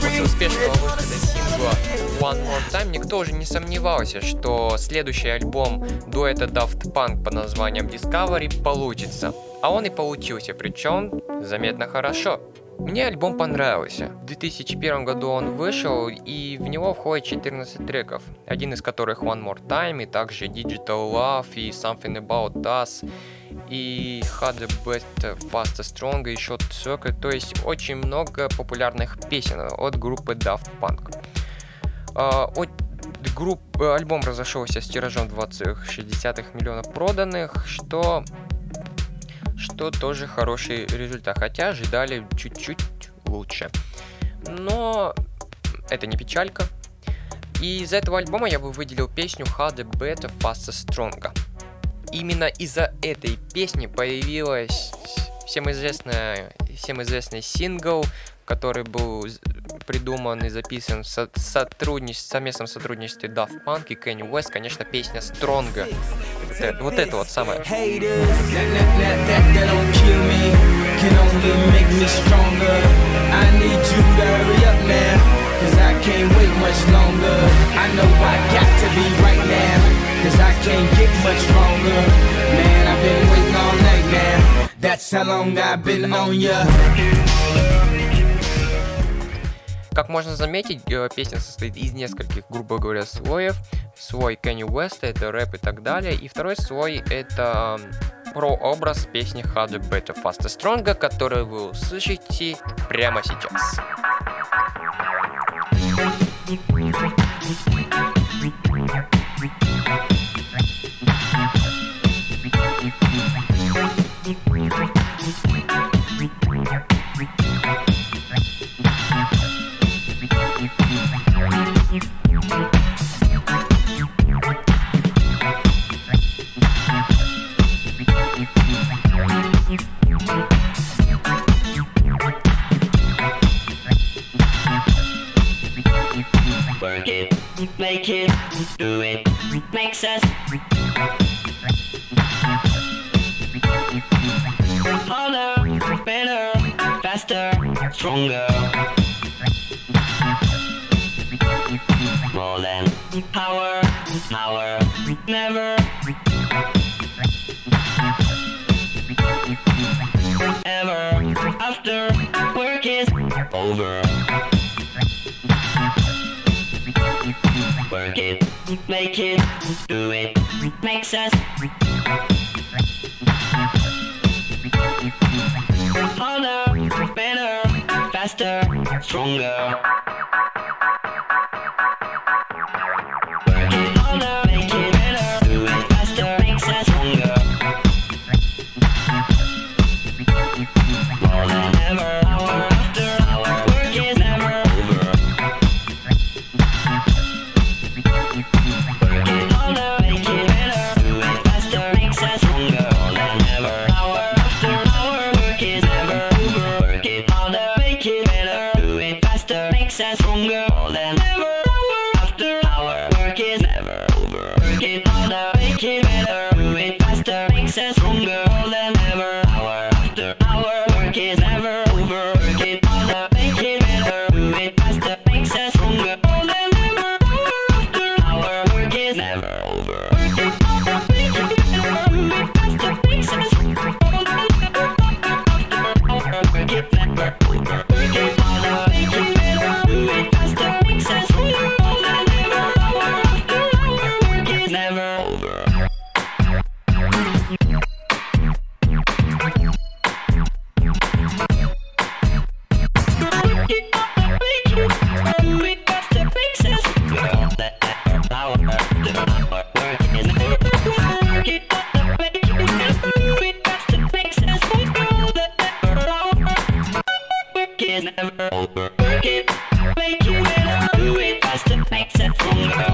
После 0.00 0.22
успешного 0.22 0.72
выхода 0.74 1.02
сингла. 1.02 1.70
One 2.20 2.42
More 2.44 2.70
Time 2.70 2.90
никто 2.90 3.18
уже 3.18 3.32
не 3.32 3.44
сомневался, 3.44 4.20
что 4.20 4.76
следующий 4.76 5.28
альбом 5.28 5.86
дуэта 6.06 6.44
Daft 6.44 6.92
Punk 6.92 7.22
под 7.22 7.34
названием 7.34 7.86
Discovery 7.86 8.62
получится. 8.62 9.32
А 9.62 9.72
он 9.72 9.84
и 9.84 9.90
получился, 9.90 10.54
причем 10.54 11.22
заметно 11.42 11.86
хорошо. 11.86 12.40
Мне 12.78 13.06
альбом 13.06 13.36
понравился. 13.36 14.08
В 14.22 14.26
2001 14.26 15.04
году 15.04 15.28
он 15.28 15.50
вышел, 15.56 16.08
и 16.08 16.56
в 16.58 16.66
него 16.66 16.94
входит 16.94 17.26
14 17.26 17.86
треков, 17.86 18.22
один 18.46 18.72
из 18.72 18.80
которых 18.80 19.22
One 19.22 19.44
More 19.44 19.60
Time, 19.66 20.02
и 20.02 20.06
также 20.06 20.46
Digital 20.46 21.12
Love, 21.12 21.54
и 21.56 21.70
Something 21.70 22.26
About 22.26 22.54
Us, 22.62 23.06
и 23.68 24.22
the 24.40 24.70
Best, 24.84 25.04
Fast 25.50 25.80
Strong, 25.80 26.30
и 26.30 26.34
Shot 26.34 26.62
Circuit, 26.70 27.20
то 27.20 27.30
есть 27.30 27.64
очень 27.64 27.96
много 27.96 28.48
популярных 28.48 29.18
песен 29.28 29.60
от 29.60 29.98
группы 29.98 30.34
Daft 30.34 30.70
Punk. 30.80 31.16
А, 32.14 32.46
от 32.46 32.68
групп, 33.34 33.60
альбом 33.80 34.20
разошелся 34.20 34.80
с 34.80 34.88
тиражом 34.88 35.28
2,6 35.28 36.56
миллиона 36.56 36.82
проданных, 36.82 37.66
что, 37.66 38.24
что 39.56 39.90
тоже 39.90 40.26
хороший 40.26 40.86
результат, 40.86 41.38
хотя 41.38 41.68
ожидали 41.68 42.26
чуть-чуть 42.36 42.80
лучше. 43.26 43.70
Но 44.46 45.14
это 45.88 46.06
не 46.06 46.16
печалька. 46.16 46.64
И 47.60 47.82
из 47.82 47.92
этого 47.92 48.18
альбома 48.18 48.48
я 48.48 48.58
бы 48.58 48.72
выделил 48.72 49.06
песню 49.08 49.44
Harder, 49.44 49.84
Better, 49.90 50.32
Faster, 50.38 50.72
Stronger. 50.72 51.36
Именно 52.12 52.44
из-за 52.44 52.92
этой 53.02 53.38
песни 53.54 53.86
появилась 53.86 54.90
всем 55.46 55.70
известная, 55.70 56.52
всем 56.76 57.00
известный 57.02 57.40
сингл, 57.42 58.04
который 58.44 58.82
был 58.84 59.24
придуман 59.86 60.40
и 60.44 60.48
записан 60.48 61.02
в 61.02 61.06
со- 61.06 61.30
сотруднич- 61.36 62.18
совместном 62.18 62.66
сотрудничестве 62.66 63.28
Daft 63.28 63.64
Punk 63.64 63.86
и 63.88 63.94
Kanye 63.94 64.28
West, 64.28 64.50
конечно, 64.52 64.84
песня 64.84 65.20
Stronger. 65.20 65.92
Вот 66.48 66.60
это 66.60 66.82
вот, 66.82 66.94
это 66.94 67.16
вот 67.16 67.28
самое. 67.28 67.62
cause 75.60 75.78
I 75.78 75.92
can't 76.02 76.28
wait 76.36 76.52
much 76.60 76.80
longer. 76.92 77.38
I 77.76 77.86
know 77.96 78.08
I 78.32 78.36
got 78.56 78.70
to 78.80 78.88
be 78.96 79.06
right 79.22 79.44
now, 79.44 79.78
cause 80.22 80.38
I 80.40 80.52
can't 80.64 80.90
get 80.98 81.12
much 81.24 81.42
longer. 81.56 82.00
Man, 82.56 82.82
I've 82.92 83.02
been 83.02 83.22
waiting 83.30 83.56
all 83.56 83.76
night 83.88 84.06
now. 84.12 84.68
That's 84.78 85.10
how 85.10 85.24
long 85.24 85.58
I've 85.58 85.84
been 85.84 86.12
on 86.12 86.34
ya. 86.34 86.66
Как 89.94 90.08
можно 90.08 90.36
заметить, 90.36 90.82
э, 90.86 91.08
песня 91.14 91.40
состоит 91.40 91.76
из 91.76 91.92
нескольких, 91.92 92.44
грубо 92.48 92.78
говоря, 92.78 93.04
слоев. 93.04 93.56
Свой 93.98 94.38
Kanye 94.40 94.64
West, 94.64 94.98
это 95.02 95.32
рэп 95.32 95.54
и 95.54 95.58
так 95.58 95.82
далее. 95.82 96.14
И 96.14 96.28
второй 96.28 96.56
слой 96.56 97.02
это 97.10 97.78
про 98.32 98.48
образ 98.54 99.06
песни 99.12 99.42
Harder, 99.42 99.80
Better, 99.90 100.16
Faster, 100.22 100.46
Stronger, 100.46 100.94
который 100.94 101.44
вы 101.44 101.70
услышите 101.70 102.56
прямо 102.88 103.22
сейчас. 103.22 103.80
Work 137.00 137.08
it, 137.08 137.34
make 137.78 138.08
it, 138.10 138.30
do 138.76 139.00
it, 139.00 139.26
makes 139.72 140.04
us 140.04 140.22
harder, 145.08 146.04
better, 146.04 146.52
faster, 147.00 147.52
stronger. 147.90 148.46
More 152.34 152.60
than 152.60 152.84
power, 153.32 153.80
power, 154.28 154.78
never. 155.26 155.76
Ever 160.66 161.34
after 161.60 162.10
work 162.54 162.84
is 162.84 163.08
over. 163.54 164.49
Work 168.00 168.16
it, 168.16 168.42
make 168.88 169.18
it, 169.18 169.42
do 169.86 170.10
it, 170.10 170.34
makes 170.82 171.12
us 171.12 171.30
harder, 176.16 177.14
better, 177.14 177.68
faster, 178.10 178.62
stronger. 179.02 180.09
Thank. 272.52 272.89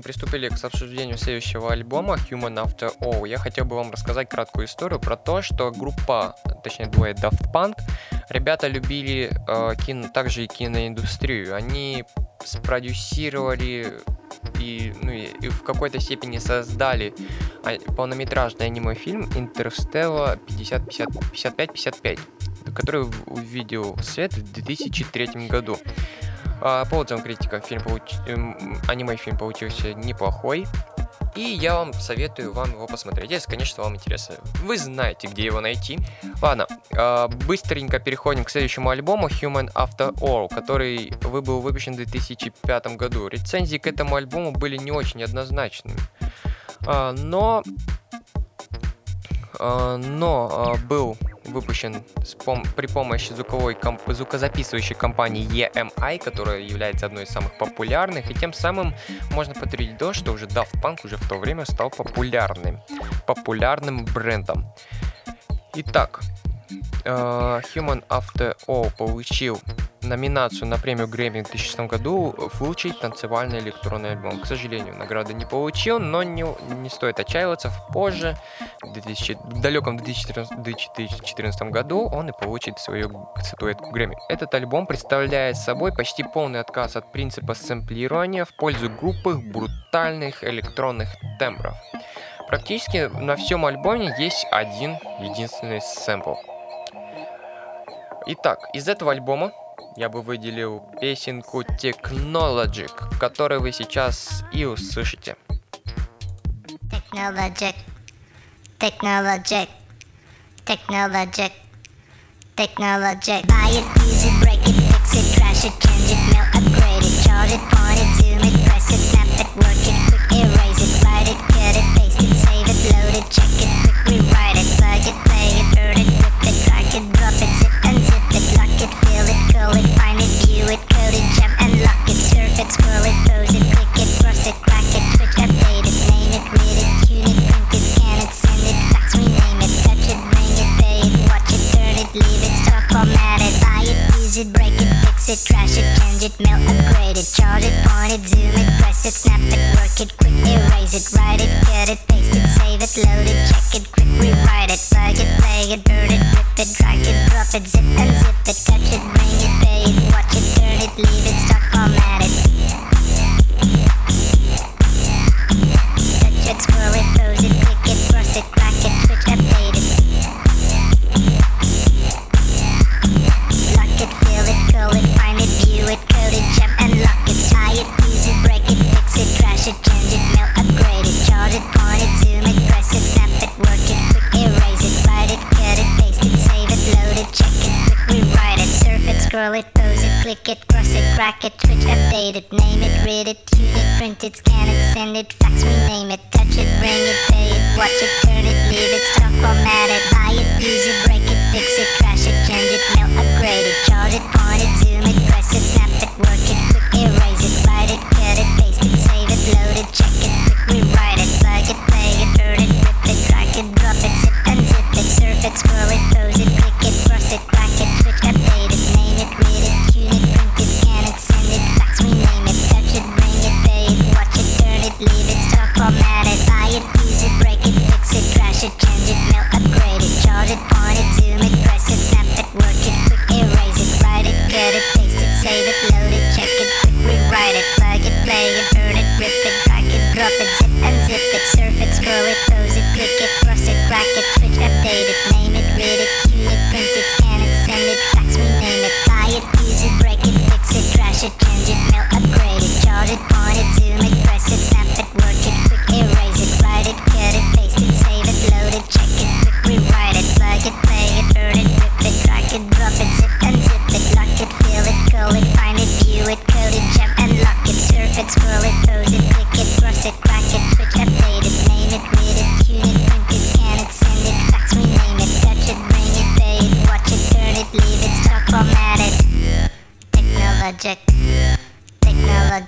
Не 0.00 0.02
приступили 0.02 0.48
к 0.48 0.64
обсуждению 0.64 1.18
следующего 1.18 1.72
альбома 1.72 2.16
Human 2.30 2.64
After 2.64 2.90
All, 3.00 3.28
я 3.28 3.36
хотел 3.36 3.66
бы 3.66 3.76
вам 3.76 3.90
рассказать 3.90 4.30
краткую 4.30 4.66
историю 4.66 4.98
про 4.98 5.14
то, 5.14 5.42
что 5.42 5.70
группа, 5.70 6.36
точнее 6.64 6.86
двое 6.86 7.12
Daft 7.12 7.52
Punk, 7.52 7.74
ребята 8.30 8.66
любили 8.66 9.30
э, 9.46 9.74
кино, 9.84 10.08
также 10.08 10.44
и 10.44 10.46
киноиндустрию. 10.46 11.54
Они 11.54 12.06
спродюсировали 12.42 13.92
и, 14.58 14.94
ну, 15.02 15.12
и, 15.12 15.48
в 15.50 15.62
какой-то 15.64 16.00
степени 16.00 16.38
создали 16.38 17.12
а- 17.62 17.76
полнометражный 17.92 18.64
аниме-фильм 18.66 19.30
Интерстелла 19.36 20.38
55-55, 20.48 22.20
который 22.74 23.04
увидел 23.26 23.98
свет 23.98 24.32
в 24.32 24.50
2003 24.50 25.46
году. 25.48 25.76
А, 26.60 26.84
по 26.84 26.96
отзывам 26.96 27.22
критиков 27.22 27.64
фильм 27.66 27.82
получ- 27.82 28.20
эм, 28.26 28.80
аниме-фильм 28.88 29.36
получился 29.38 29.94
неплохой. 29.94 30.66
И 31.36 31.42
я 31.42 31.76
вам 31.76 31.92
советую 31.92 32.52
вам 32.52 32.72
его 32.72 32.86
посмотреть, 32.88 33.30
если, 33.30 33.48
конечно, 33.50 33.84
вам 33.84 33.94
интересно. 33.94 34.34
Вы 34.64 34.76
знаете, 34.76 35.28
где 35.28 35.44
его 35.44 35.60
найти. 35.60 35.98
Ладно, 36.42 36.66
а, 36.96 37.28
быстренько 37.28 37.98
переходим 38.00 38.44
к 38.44 38.50
следующему 38.50 38.90
альбому 38.90 39.28
Human 39.28 39.72
After 39.74 40.12
All, 40.20 40.48
который 40.52 41.12
вы- 41.22 41.40
был 41.40 41.60
выпущен 41.60 41.92
в 41.92 41.96
2005 41.96 42.96
году. 42.96 43.28
Рецензии 43.28 43.76
к 43.78 43.86
этому 43.86 44.16
альбому 44.16 44.50
были 44.50 44.76
не 44.76 44.90
очень 44.90 45.22
однозначными. 45.22 45.98
А, 46.86 47.12
но 47.12 47.62
но 49.58 50.48
а, 50.52 50.86
был 50.86 51.16
выпущен 51.44 52.02
пом- 52.44 52.66
при 52.76 52.86
помощи 52.86 53.32
звуковой 53.32 53.74
комп- 53.74 54.02
звукозаписывающей 54.06 54.94
компании 54.94 55.46
EMI, 55.46 56.18
которая 56.18 56.60
является 56.60 57.06
одной 57.06 57.24
из 57.24 57.28
самых 57.28 57.56
популярных, 57.58 58.30
и 58.30 58.34
тем 58.34 58.52
самым 58.52 58.94
можно 59.32 59.54
подтвердить 59.54 59.98
то, 59.98 60.12
что 60.12 60.32
уже 60.32 60.46
Daft 60.46 60.80
Punk 60.82 61.00
уже 61.04 61.16
в 61.16 61.28
то 61.28 61.36
время 61.36 61.64
стал 61.64 61.90
популярным, 61.90 62.80
популярным 63.26 64.04
брендом. 64.04 64.72
Итак, 65.74 66.20
Human 67.04 68.04
After 68.08 68.56
All 68.66 68.90
получил 68.96 69.60
номинацию 70.02 70.66
на 70.66 70.78
премию 70.78 71.08
Грэмми 71.08 71.40
в 71.42 71.50
2006 71.50 71.80
году 71.80 72.34
в 72.36 72.60
лучший 72.60 72.92
танцевальный 72.92 73.58
электронный 73.58 74.12
альбом. 74.12 74.40
К 74.40 74.46
сожалению, 74.46 74.96
награды 74.96 75.34
не 75.34 75.44
получил, 75.44 75.98
но 75.98 76.22
не, 76.22 76.44
не 76.74 76.88
стоит 76.88 77.20
отчаиваться. 77.20 77.70
Позже, 77.92 78.36
в, 78.82 78.92
2000 78.92 79.38
в 79.44 79.60
далеком 79.60 79.96
2014, 79.96 80.62
2014 80.62 81.62
году, 81.70 82.08
он 82.12 82.28
и 82.28 82.32
получит 82.32 82.78
свою 82.78 83.28
статуэтку 83.42 83.90
Грэмми. 83.90 84.16
Этот 84.28 84.54
альбом 84.54 84.86
представляет 84.86 85.56
собой 85.56 85.92
почти 85.92 86.24
полный 86.24 86.60
отказ 86.60 86.96
от 86.96 87.12
принципа 87.12 87.54
сэмплирования 87.54 88.44
в 88.44 88.56
пользу 88.56 88.90
грубых, 88.90 89.44
брутальных 89.52 90.44
электронных 90.44 91.08
тембров. 91.38 91.76
Практически 92.48 93.08
на 93.14 93.36
всем 93.36 93.64
альбоме 93.64 94.12
есть 94.18 94.46
один 94.50 94.96
единственный 95.20 95.80
сэмпл. 95.80 96.34
Итак, 98.32 98.60
из 98.72 98.86
этого 98.86 99.10
альбома 99.10 99.50
я 99.96 100.08
бы 100.08 100.22
выделил 100.22 100.84
песенку 101.00 101.62
Technologic, 101.62 102.92
которую 103.18 103.60
вы 103.60 103.72
сейчас 103.72 104.44
и 104.52 104.64
услышите. 104.64 105.34
Technologic, 106.92 107.74
technologic, 108.78 109.68
technologic, 110.64 111.50
technologic. 112.54 113.44
Buy 113.48 113.70
it, 113.72 113.84
use 114.06 114.24
it, 114.24 114.40
break 114.40 114.62
it, 114.62 114.76
fix 114.76 115.14
it, 115.14 115.34
trash 115.34 115.64
it, 115.64 115.72
change 115.80 116.12
it, 116.12 116.20
mail, 116.32 116.46
upgrade 116.54 117.02
it, 117.02 117.24
charge 117.24 117.50
it, 117.50 117.60
point 117.72 117.98
it, 117.98 118.09
it, 145.30 145.44
trash 145.46 145.78
it, 145.78 145.86
change 146.00 146.24
it, 146.24 146.34
mail, 146.40 146.58
upgrade 146.58 147.16
it, 147.16 147.28
charge 147.30 147.62
it, 147.62 147.74
point 147.86 148.10
it, 148.10 148.26
zoom 148.26 148.50
it, 148.50 148.66
press 148.82 149.06
it, 149.06 149.14
snap 149.14 149.38
it, 149.38 149.62
work 149.78 149.94
it, 150.02 150.10
quick 150.18 150.34
erase 150.42 150.94
it, 150.98 151.06
write 151.16 151.40
it, 151.40 151.50
cut 151.62 151.88
it, 151.88 152.00
paste 152.08 152.34
it, 152.34 152.46
save 152.58 152.82
it, 152.82 152.90
load 152.98 153.26
it, 153.30 153.38
check 153.46 153.78
it, 153.78 153.86
quick 153.92 154.10
rewrite 154.18 154.74
it, 154.74 154.82
plug 154.90 155.14
it, 155.14 155.30
play 155.38 155.70
it, 155.70 155.84
burn 155.86 156.10
it, 156.10 156.22
rip 156.34 156.58
it, 156.58 156.68
drag 156.74 156.98
it, 157.06 157.30
drop 157.30 157.46
it, 157.54 157.62
zip 157.62 157.84
and 157.84 158.10
zip 158.18 158.34
it, 158.42 158.58
touch 158.66 158.90
it, 158.90 159.02
bring 159.14 159.38
it, 159.46 159.54
pay 159.62 159.82
it, 159.86 159.96
watch 160.10 160.34
it, 160.34 160.46
turn 160.58 160.78
it, 160.82 160.92
leave 160.98 161.26
it, 161.26 161.29
scroll 189.40 189.54
it, 189.54 189.72
pose 189.72 190.02
it, 190.04 190.22
click 190.22 190.48
it, 190.50 190.68
cross 190.68 190.92
it, 190.92 191.16
crack 191.16 191.44
it, 191.44 191.54
switch, 191.64 191.84
update 191.88 192.36
it, 192.36 192.52
name 192.52 192.82
it, 192.82 192.92
read 193.06 193.26
it, 193.26 193.46
tune 193.46 193.64
it, 193.64 193.98
print 193.98 194.22
it, 194.22 194.36
scan 194.36 194.68
it, 194.68 194.92
send 194.92 195.16
it, 195.16 195.32
fax, 195.32 195.64
rename 195.64 196.10
it, 196.10 196.20
touch 196.30 196.58
it, 196.60 196.68
ring 196.84 197.04
it, 197.08 197.16
pay 197.30 197.48
it, 197.48 197.78
watch 197.78 197.88
it, 198.04 198.12
turn 198.26 198.44
it, 198.44 198.58
leave 198.68 198.92
it, 198.92 199.04
stock, 199.14 199.32
format 199.40 199.88
it, 199.96 200.04
buy 200.12 200.32
it, 200.36 200.48
use 200.60 200.84
it, 200.84 201.06
break 201.06 201.24
it, 201.24 201.40
fix 201.52 201.66
it, 201.78 201.88
trash 201.98 202.26
it, 202.26 202.36
change 202.46 202.68
it, 202.68 202.84
mail, 202.96 203.08
upgrade 203.16 203.64
it, 203.64 203.76
charge 203.88 204.12
it, 204.12 204.24
point 204.36 204.60
it, 204.60 204.72
zoom 204.84 205.08
it, 205.08 205.16
press 205.30 205.54
it, 205.54 205.64
snap 205.64 205.89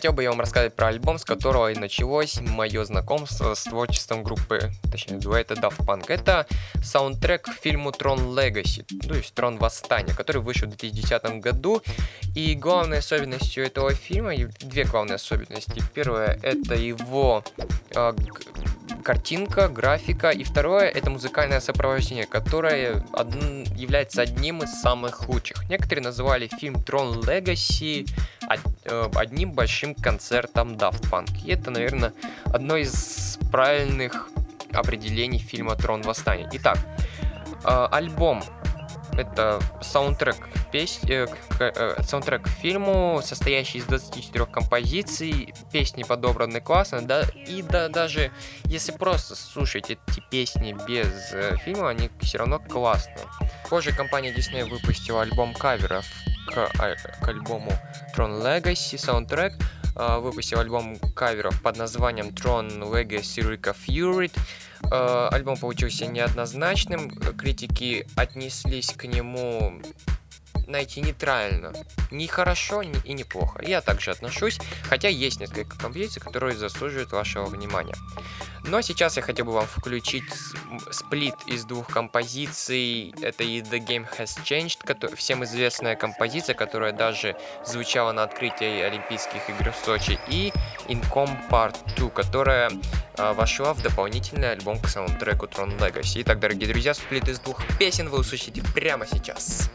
Хотел 0.00 0.14
бы 0.14 0.22
я 0.22 0.30
вам 0.30 0.40
рассказать 0.40 0.74
про 0.74 0.86
альбом, 0.86 1.18
с 1.18 1.26
которого 1.26 1.70
и 1.70 1.78
началось 1.78 2.40
мое 2.40 2.82
знакомство 2.86 3.52
с 3.52 3.64
творчеством 3.64 4.22
группы, 4.22 4.70
точнее 4.90 5.18
дуэта 5.18 5.52
Daft 5.52 5.84
Punk. 5.84 6.06
Это 6.08 6.46
саундтрек 6.82 7.42
к 7.42 7.52
фильму 7.52 7.92
Трон 7.92 8.20
Legacy, 8.20 8.82
то 9.06 9.12
есть 9.14 9.34
Трон 9.34 9.58
Восстания, 9.58 10.14
который 10.14 10.40
вышел 10.40 10.68
в 10.68 10.70
2010 10.70 11.40
году. 11.40 11.82
И 12.34 12.54
главной 12.54 13.00
особенностью 13.00 13.66
этого 13.66 13.92
фильма, 13.92 14.34
две 14.60 14.84
главные 14.84 15.16
особенности. 15.16 15.82
Первое 15.92 16.38
это 16.42 16.76
его 16.76 17.44
э, 17.94 18.12
картинка, 19.02 19.68
графика, 19.68 20.30
и 20.30 20.44
второе 20.44 20.88
это 20.88 21.10
музыкальное 21.10 21.60
сопровождение, 21.60 22.26
которое 22.26 23.04
од... 23.12 23.34
является 23.76 24.22
одним 24.22 24.62
из 24.62 24.80
самых 24.80 25.28
лучших. 25.28 25.68
Некоторые 25.68 26.04
называли 26.04 26.48
фильм 26.58 26.82
Трон 26.82 27.20
Legacy 27.20 28.08
э, 28.84 29.10
одним 29.14 29.52
большим 29.52 29.89
концертом 29.94 30.72
Daft 30.72 31.10
Punk. 31.10 31.44
И 31.44 31.52
это, 31.52 31.70
наверное, 31.70 32.12
одно 32.46 32.76
из 32.76 33.38
правильных 33.50 34.28
определений 34.72 35.38
фильма 35.38 35.76
Трон 35.76 36.02
Восстания. 36.02 36.48
Итак, 36.52 36.78
э, 37.64 37.88
альбом 37.90 38.42
это 39.16 39.60
саундтрек, 39.80 40.48
песни, 40.72 41.10
э, 41.12 41.26
э, 41.58 42.02
саундтрек 42.02 42.42
к 42.42 42.48
фильму, 42.48 43.20
состоящий 43.22 43.78
из 43.78 43.84
24 43.84 44.46
композиций. 44.46 45.52
Песни 45.72 46.02
подобраны 46.02 46.60
классно, 46.60 47.02
да, 47.02 47.22
и 47.34 47.62
да, 47.62 47.88
даже 47.88 48.30
если 48.64 48.92
просто 48.92 49.34
слушать 49.36 49.90
эти 49.90 50.20
песни 50.30 50.76
без 50.86 51.32
э, 51.32 51.56
фильма, 51.64 51.90
они 51.90 52.10
все 52.20 52.38
равно 52.38 52.58
классные. 52.58 53.26
Позже 53.68 53.92
компания 53.92 54.32
Disney 54.32 54.64
выпустила 54.68 55.22
альбом 55.22 55.54
каверов 55.54 56.06
к, 56.48 56.70
а, 56.78 56.94
к 56.94 57.28
альбому 57.28 57.72
Tron 58.16 58.42
Legacy 58.42 58.98
саундтрек, 58.98 59.54
выпустил 59.94 60.60
альбом 60.60 60.98
каверов 61.14 61.60
под 61.62 61.76
названием 61.76 62.28
Tron 62.28 62.80
Legacy 62.90 63.42
Fury. 63.86 64.30
Э, 64.82 65.28
альбом 65.30 65.56
получился 65.56 66.06
неоднозначным, 66.06 67.10
критики 67.10 68.06
отнеслись 68.16 68.92
к 68.92 69.04
нему 69.04 69.80
найти 70.70 71.00
нейтрально. 71.00 71.72
Не 72.10 72.26
хорошо 72.26 72.82
и 72.82 73.12
не 73.12 73.24
плохо. 73.24 73.62
Я 73.62 73.80
также 73.80 74.10
отношусь, 74.10 74.58
хотя 74.88 75.08
есть 75.08 75.40
несколько 75.40 75.76
композиций, 75.76 76.22
которые 76.22 76.56
заслуживают 76.56 77.12
вашего 77.12 77.46
внимания. 77.46 77.94
Но 78.64 78.82
сейчас 78.82 79.16
я 79.16 79.22
хотел 79.22 79.46
бы 79.46 79.52
вам 79.52 79.66
включить 79.66 80.24
сплит 80.90 81.34
из 81.46 81.64
двух 81.64 81.88
композиций. 81.88 83.14
Это 83.22 83.42
и 83.42 83.60
The 83.62 83.78
Game 83.78 84.06
Has 84.18 84.38
Changed, 84.44 85.16
всем 85.16 85.44
известная 85.44 85.96
композиция, 85.96 86.54
которая 86.54 86.92
даже 86.92 87.36
звучала 87.64 88.12
на 88.12 88.22
открытии 88.22 88.82
Олимпийских 88.82 89.48
игр 89.48 89.72
в 89.72 89.84
Сочи, 89.84 90.18
и 90.28 90.52
Incom 90.88 91.30
Part 91.48 91.76
2, 91.96 92.10
которая 92.10 92.70
э, 93.16 93.32
вошла 93.32 93.72
в 93.72 93.82
дополнительный 93.82 94.52
альбом 94.52 94.78
к 94.78 94.88
саундтреку 94.88 95.46
Tron 95.46 95.78
Legacy. 95.78 96.22
Итак, 96.22 96.38
дорогие 96.38 96.68
друзья, 96.68 96.94
сплит 96.94 97.28
из 97.28 97.40
двух 97.40 97.60
песен 97.78 98.08
вы 98.08 98.18
услышите 98.18 98.62
прямо 98.74 99.06
сейчас. 99.06 99.70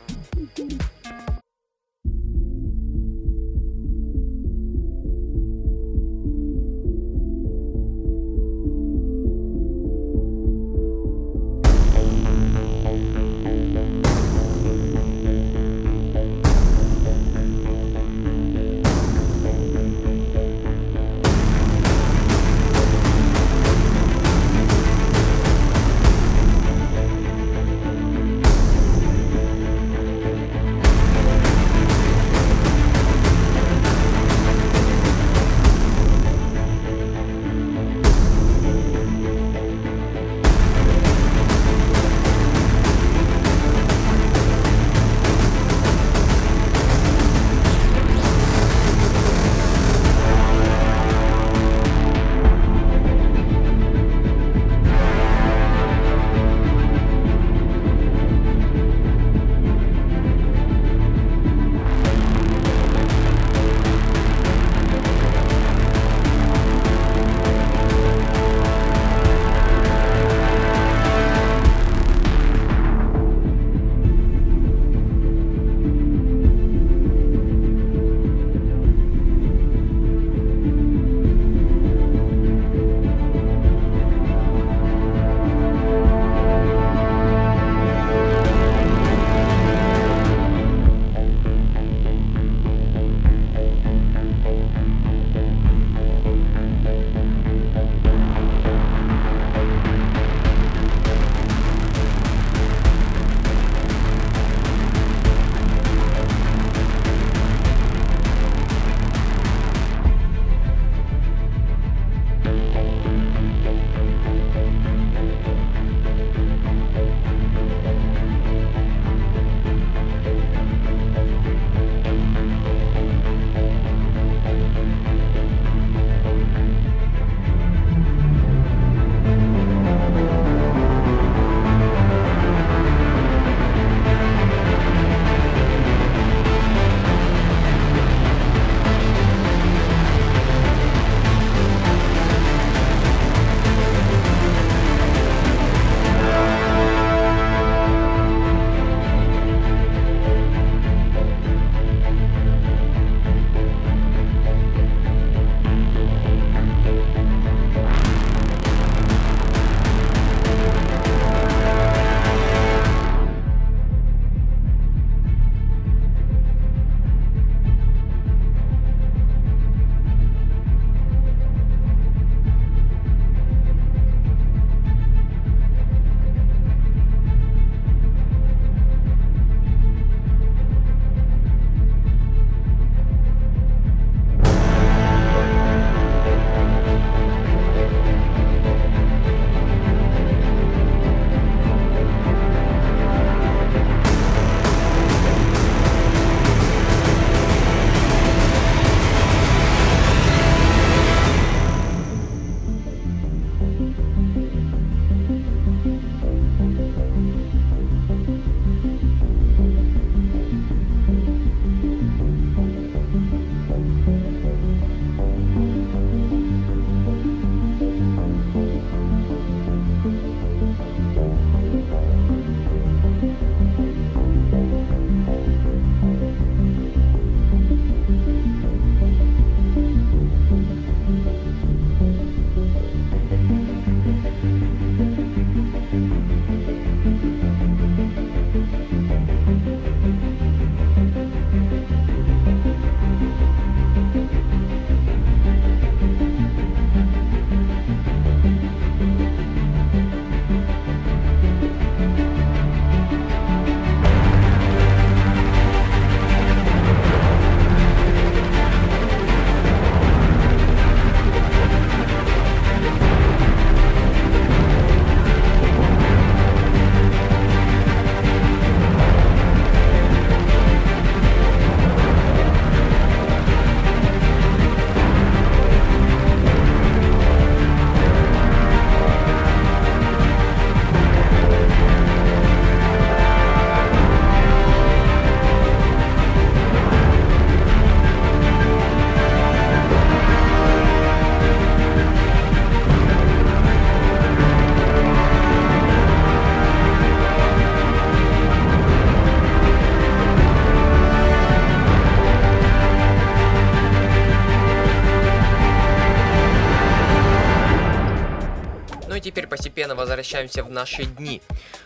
Возвращаемся 309.95 310.63
в 310.63 310.71
наши 310.71 311.05
дни. 311.05 311.41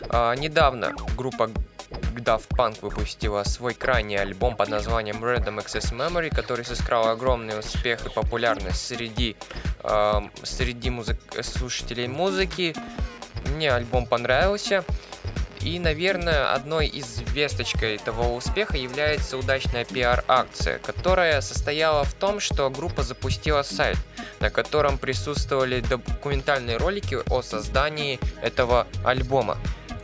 А, 0.08 0.34
недавно 0.34 0.94
группа 1.16 1.50
Daft 1.90 2.48
Punk 2.50 2.78
выпустила 2.82 3.42
свой 3.44 3.74
крайний 3.74 4.16
альбом 4.16 4.56
под 4.56 4.68
названием 4.68 5.24
Random 5.24 5.64
Access 5.64 5.92
Memory, 5.92 6.34
который 6.34 6.64
сыскал 6.64 7.08
огромный 7.08 7.58
успех 7.58 8.06
и 8.06 8.10
популярность 8.10 8.86
среди, 8.86 9.36
э, 9.82 10.20
среди 10.42 10.90
музык... 10.90 11.18
слушателей 11.42 12.06
музыки. 12.06 12.74
Мне 13.46 13.72
альбом 13.72 14.06
понравился. 14.06 14.84
И, 15.60 15.78
наверное, 15.78 16.54
одной 16.54 16.86
из 16.86 17.20
весточкой 17.32 17.96
этого 17.96 18.34
успеха 18.34 18.78
является 18.78 19.36
удачная 19.36 19.84
пиар-акция, 19.84 20.78
которая 20.78 21.42
состояла 21.42 22.04
в 22.04 22.14
том, 22.14 22.40
что 22.40 22.70
группа 22.70 23.02
запустила 23.02 23.62
сайт, 23.62 23.98
на 24.40 24.50
котором 24.50 24.98
присутствовали 24.98 25.80
документальные 25.80 26.78
ролики 26.78 27.18
о 27.30 27.42
создании 27.42 28.18
этого 28.42 28.86
альбома. 29.04 29.58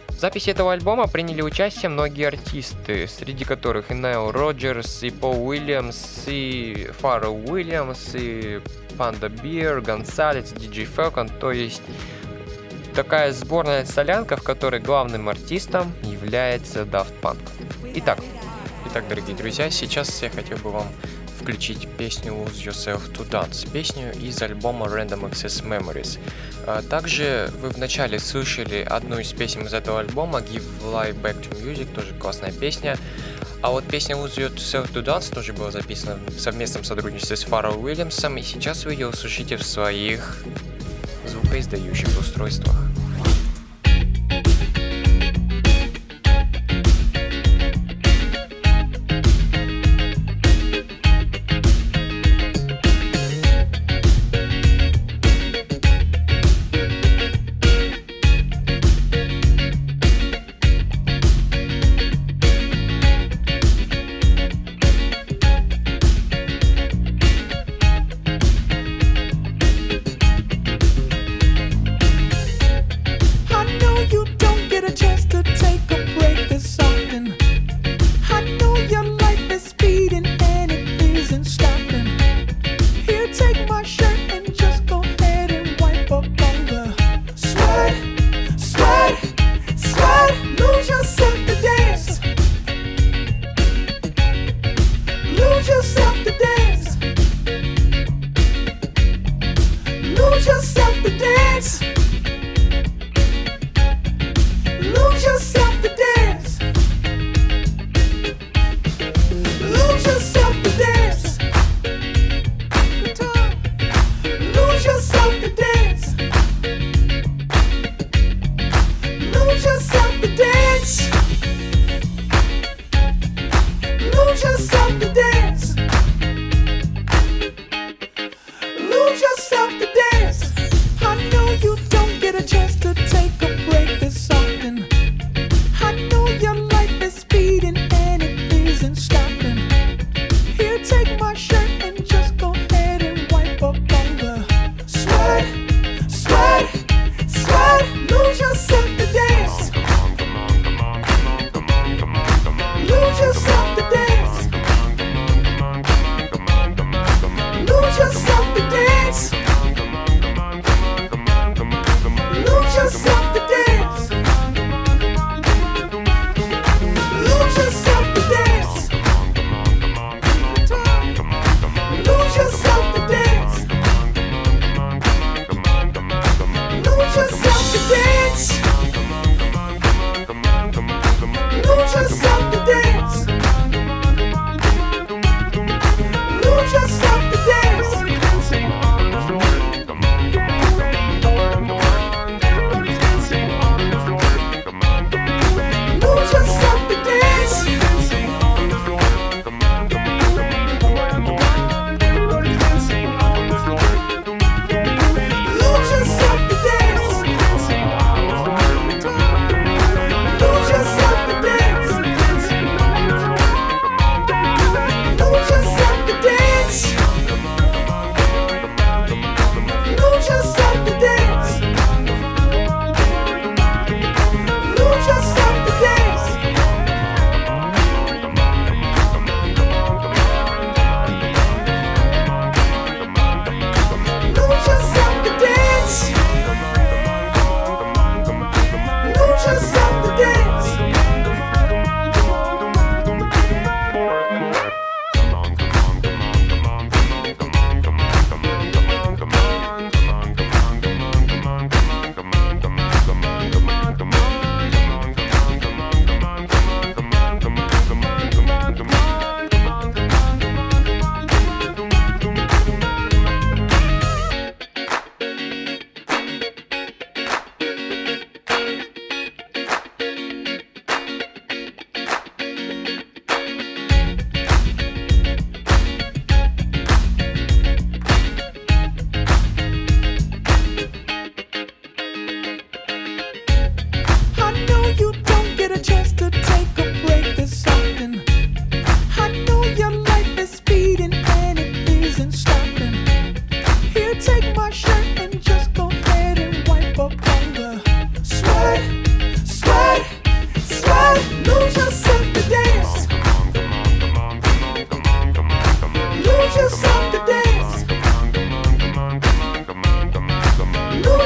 В 0.08 0.18
записи 0.18 0.48
этого 0.48 0.72
альбома 0.72 1.08
приняли 1.08 1.42
участие 1.42 1.90
многие 1.90 2.28
артисты, 2.28 3.06
среди 3.06 3.44
которых 3.44 3.90
и 3.90 3.94
Найл 3.94 4.30
Роджерс, 4.30 5.02
и 5.02 5.10
Пол 5.10 5.46
Уильямс, 5.46 6.22
и 6.26 6.90
Фаррелл 7.00 7.50
Уильямс, 7.50 8.14
и 8.14 8.62
Панда 8.96 9.28
Бир, 9.28 9.82
Гонсалес, 9.82 10.52
Диджей 10.52 10.86
Фелкон, 10.86 11.28
то 11.28 11.52
есть 11.52 11.82
такая 12.94 13.30
сборная 13.32 13.84
солянка, 13.84 14.38
в 14.38 14.42
которой 14.42 14.80
главным 14.80 15.28
артистом 15.28 15.92
является 16.02 16.84
Daft 16.84 17.12
Punk. 17.20 17.38
Итак, 17.96 18.18
итак, 18.86 19.06
дорогие 19.08 19.36
друзья, 19.36 19.70
сейчас 19.70 20.22
я 20.22 20.30
хотел 20.30 20.56
бы 20.58 20.70
вам 20.70 20.86
включить 21.46 21.86
песню 21.96 22.32
Lose 22.32 22.66
Yourself 22.66 23.12
to 23.12 23.24
Dance, 23.30 23.70
песню 23.70 24.12
из 24.20 24.42
альбома 24.42 24.86
Random 24.86 25.30
Access 25.30 25.64
Memories. 25.64 26.18
А, 26.66 26.82
также 26.82 27.52
вы 27.60 27.68
вначале 27.68 28.18
слышали 28.18 28.82
одну 28.82 29.20
из 29.20 29.32
песен 29.32 29.64
из 29.64 29.72
этого 29.72 30.00
альбома 30.00 30.40
Give 30.40 30.64
Life 30.82 31.22
Back 31.22 31.40
to 31.40 31.62
Music, 31.62 31.94
тоже 31.94 32.14
классная 32.14 32.50
песня. 32.50 32.98
А 33.62 33.70
вот 33.70 33.84
песня 33.84 34.16
Lose 34.16 34.34
Yourself 34.34 34.92
to 34.92 35.04
Dance 35.04 35.32
тоже 35.32 35.52
была 35.52 35.70
записана 35.70 36.18
в 36.26 36.40
совместном 36.40 36.82
сотрудничестве 36.82 37.36
с 37.36 37.44
Фаррелл 37.44 37.80
Уильямсом, 37.80 38.36
и 38.38 38.42
сейчас 38.42 38.84
вы 38.84 38.94
ее 38.94 39.06
услышите 39.06 39.56
в 39.56 39.62
своих 39.62 40.42
звукоиздающих 41.26 42.08
устройствах. 42.18 42.74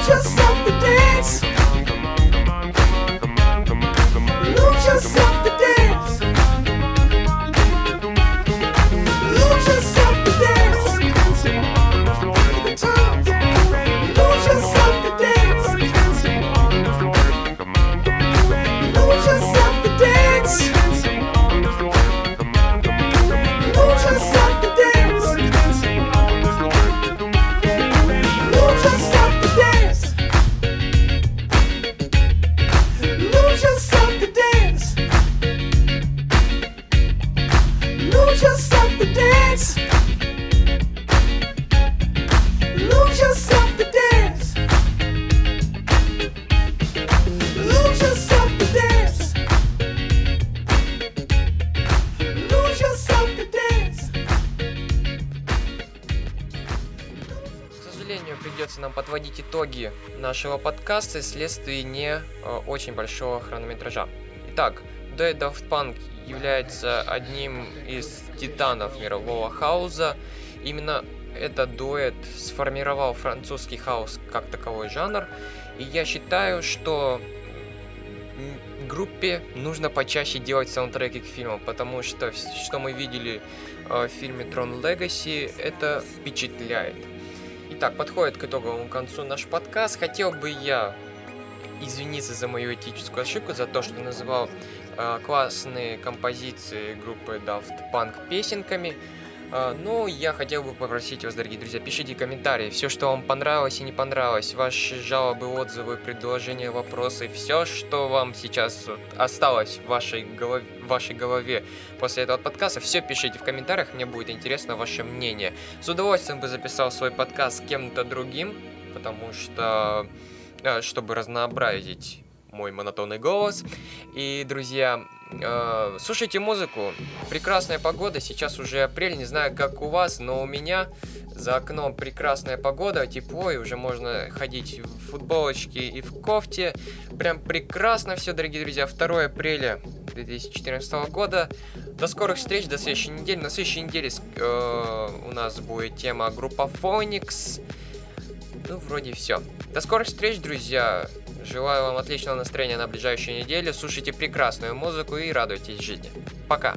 just 0.07 0.50
итоги 59.71 59.93
нашего 60.18 60.59
подкаста 60.59 61.21
вследствие 61.21 61.83
не 61.83 62.16
э, 62.16 62.61
очень 62.66 62.93
большого 62.93 63.41
хронометража. 63.41 64.09
Итак, 64.53 64.83
дуэт 65.16 65.37
Daft 65.37 65.68
Punk 65.68 65.97
является 66.27 67.03
одним 67.03 67.66
из 67.87 68.23
титанов 68.39 69.01
мирового 69.01 69.51
хаоса. 69.51 70.16
Именно 70.64 71.05
этот 71.37 71.77
дуэт 71.77 72.14
сформировал 72.37 73.14
французский 73.14 73.77
хаос 73.77 74.18
как 74.33 74.47
таковой 74.47 74.89
жанр. 74.89 75.27
И 75.79 75.85
я 75.85 76.05
считаю, 76.05 76.62
что 76.62 77.21
группе 78.89 79.43
нужно 79.55 79.89
почаще 79.89 80.39
делать 80.39 80.68
саундтреки 80.68 81.21
к 81.21 81.27
фильмам, 81.27 81.61
потому 81.61 82.03
что 82.03 82.33
что 82.33 82.79
мы 82.79 82.93
видели 82.93 83.41
э, 83.89 84.09
в 84.09 84.09
фильме 84.09 84.45
Трон 84.45 84.81
Legacy, 84.81 85.53
это 85.59 86.03
впечатляет. 86.16 86.97
Итак, 87.73 87.97
подходит 87.97 88.37
к 88.37 88.43
итоговому 88.43 88.89
концу 88.89 89.23
наш 89.23 89.47
подкаст. 89.47 90.01
Хотел 90.01 90.33
бы 90.33 90.51
я 90.51 90.93
извиниться 91.81 92.35
за 92.35 92.49
мою 92.49 92.75
этическую 92.75 93.23
ошибку, 93.23 93.53
за 93.55 93.66
то, 93.68 93.81
что 93.81 93.95
называл 94.01 94.51
э, 94.97 95.21
классные 95.25 95.97
композиции 95.97 96.95
группы 96.95 97.41
Daft 97.47 97.73
Punk 97.95 98.29
песенками. 98.29 98.97
А, 99.53 99.75
ну, 99.75 100.07
я 100.07 100.33
хотел 100.33 100.63
бы 100.63 100.75
попросить 100.75 101.25
вас, 101.25 101.35
дорогие 101.35 101.59
друзья, 101.59 101.81
пишите 101.81 102.15
комментарии, 102.15 102.71
все, 102.71 102.89
что 102.89 103.09
вам 103.09 103.23
понравилось 103.23 103.81
и 103.81 103.83
не 103.83 103.91
понравилось, 103.91 104.55
ваши 104.55 105.03
жалобы, 105.03 105.49
отзывы, 105.49 105.97
предложения, 105.97 106.71
вопросы, 106.71 107.29
все, 107.29 107.65
что 107.65 108.09
вам 108.09 108.33
сейчас 108.33 108.87
осталось 109.17 109.81
в 109.85 109.89
вашей 109.89 110.23
голове, 110.23 110.65
вашей 110.85 111.17
голове 111.17 111.65
после 111.99 112.23
этого 112.23 112.39
подкаста, 112.39 112.79
все 112.79 113.01
пишите 113.01 113.41
в 113.41 113.43
комментариях, 113.43 113.93
мне 113.93 114.07
будет 114.07 114.31
интересно 114.31 114.77
ваше 114.77 115.03
мнение. 115.03 115.53
С 115.81 115.89
удовольствием 115.89 116.39
бы 116.39 116.47
записал 116.47 116.93
свой 116.93 117.11
подкаст 117.11 117.59
с 117.59 117.69
кем-то 117.69 118.05
другим, 118.05 118.55
потому 118.95 119.33
что, 119.33 120.07
э, 120.63 120.81
чтобы 120.81 121.17
разнообразить 121.17 122.23
мой 122.53 122.73
монотонный 122.73 123.19
голос. 123.19 123.65
И, 124.15 124.45
друзья, 124.49 125.05
э, 125.31 125.97
слушайте 126.01 126.39
музыку. 126.39 126.93
Прекрасная 127.29 127.79
погода. 127.79 128.21
Сейчас 128.21 128.59
уже 128.59 128.83
апрель. 128.83 129.17
Не 129.17 129.25
знаю, 129.25 129.55
как 129.55 129.83
у 129.83 129.89
вас, 129.89 130.19
но 130.19 130.43
у 130.43 130.47
меня 130.47 130.89
за 131.35 131.57
окном 131.57 131.95
прекрасная 131.95 132.59
погода, 132.59 133.07
тепло, 133.07 133.51
и 133.51 133.57
уже 133.57 133.77
можно 133.77 134.29
ходить 134.31 134.81
в 134.81 135.11
футболочке 135.11 135.81
и 135.81 136.03
в 136.03 136.21
кофте. 136.21 136.75
Прям 137.19 137.41
прекрасно 137.41 138.17
все, 138.17 138.33
дорогие 138.33 138.63
друзья. 138.63 138.87
2 138.87 139.25
апреля 139.25 139.81
2014 140.15 141.11
года. 141.11 141.49
До 141.99 142.07
скорых 142.07 142.39
встреч, 142.39 142.67
до 142.67 142.79
следующей 142.79 143.11
недели. 143.11 143.41
На 143.41 143.51
следующей 143.51 143.83
неделе 143.83 144.11
э, 144.37 145.09
у 145.29 145.33
нас 145.33 145.61
будет 145.61 145.97
тема 145.97 146.31
группа 146.31 146.71
Phoenix. 146.83 147.63
Ну, 148.69 148.79
вроде 148.79 149.15
все. 149.15 149.43
До 149.73 149.81
скорых 149.81 150.07
встреч, 150.07 150.39
друзья. 150.39 151.09
Желаю 151.45 151.84
вам 151.84 151.97
отличного 151.97 152.36
настроения 152.36 152.76
на 152.76 152.86
ближайшую 152.86 153.38
неделю. 153.38 153.72
Слушайте 153.72 154.12
прекрасную 154.12 154.74
музыку 154.74 155.16
и 155.16 155.32
радуйтесь 155.32 155.80
жизни. 155.80 156.11
Пока. 156.49 156.76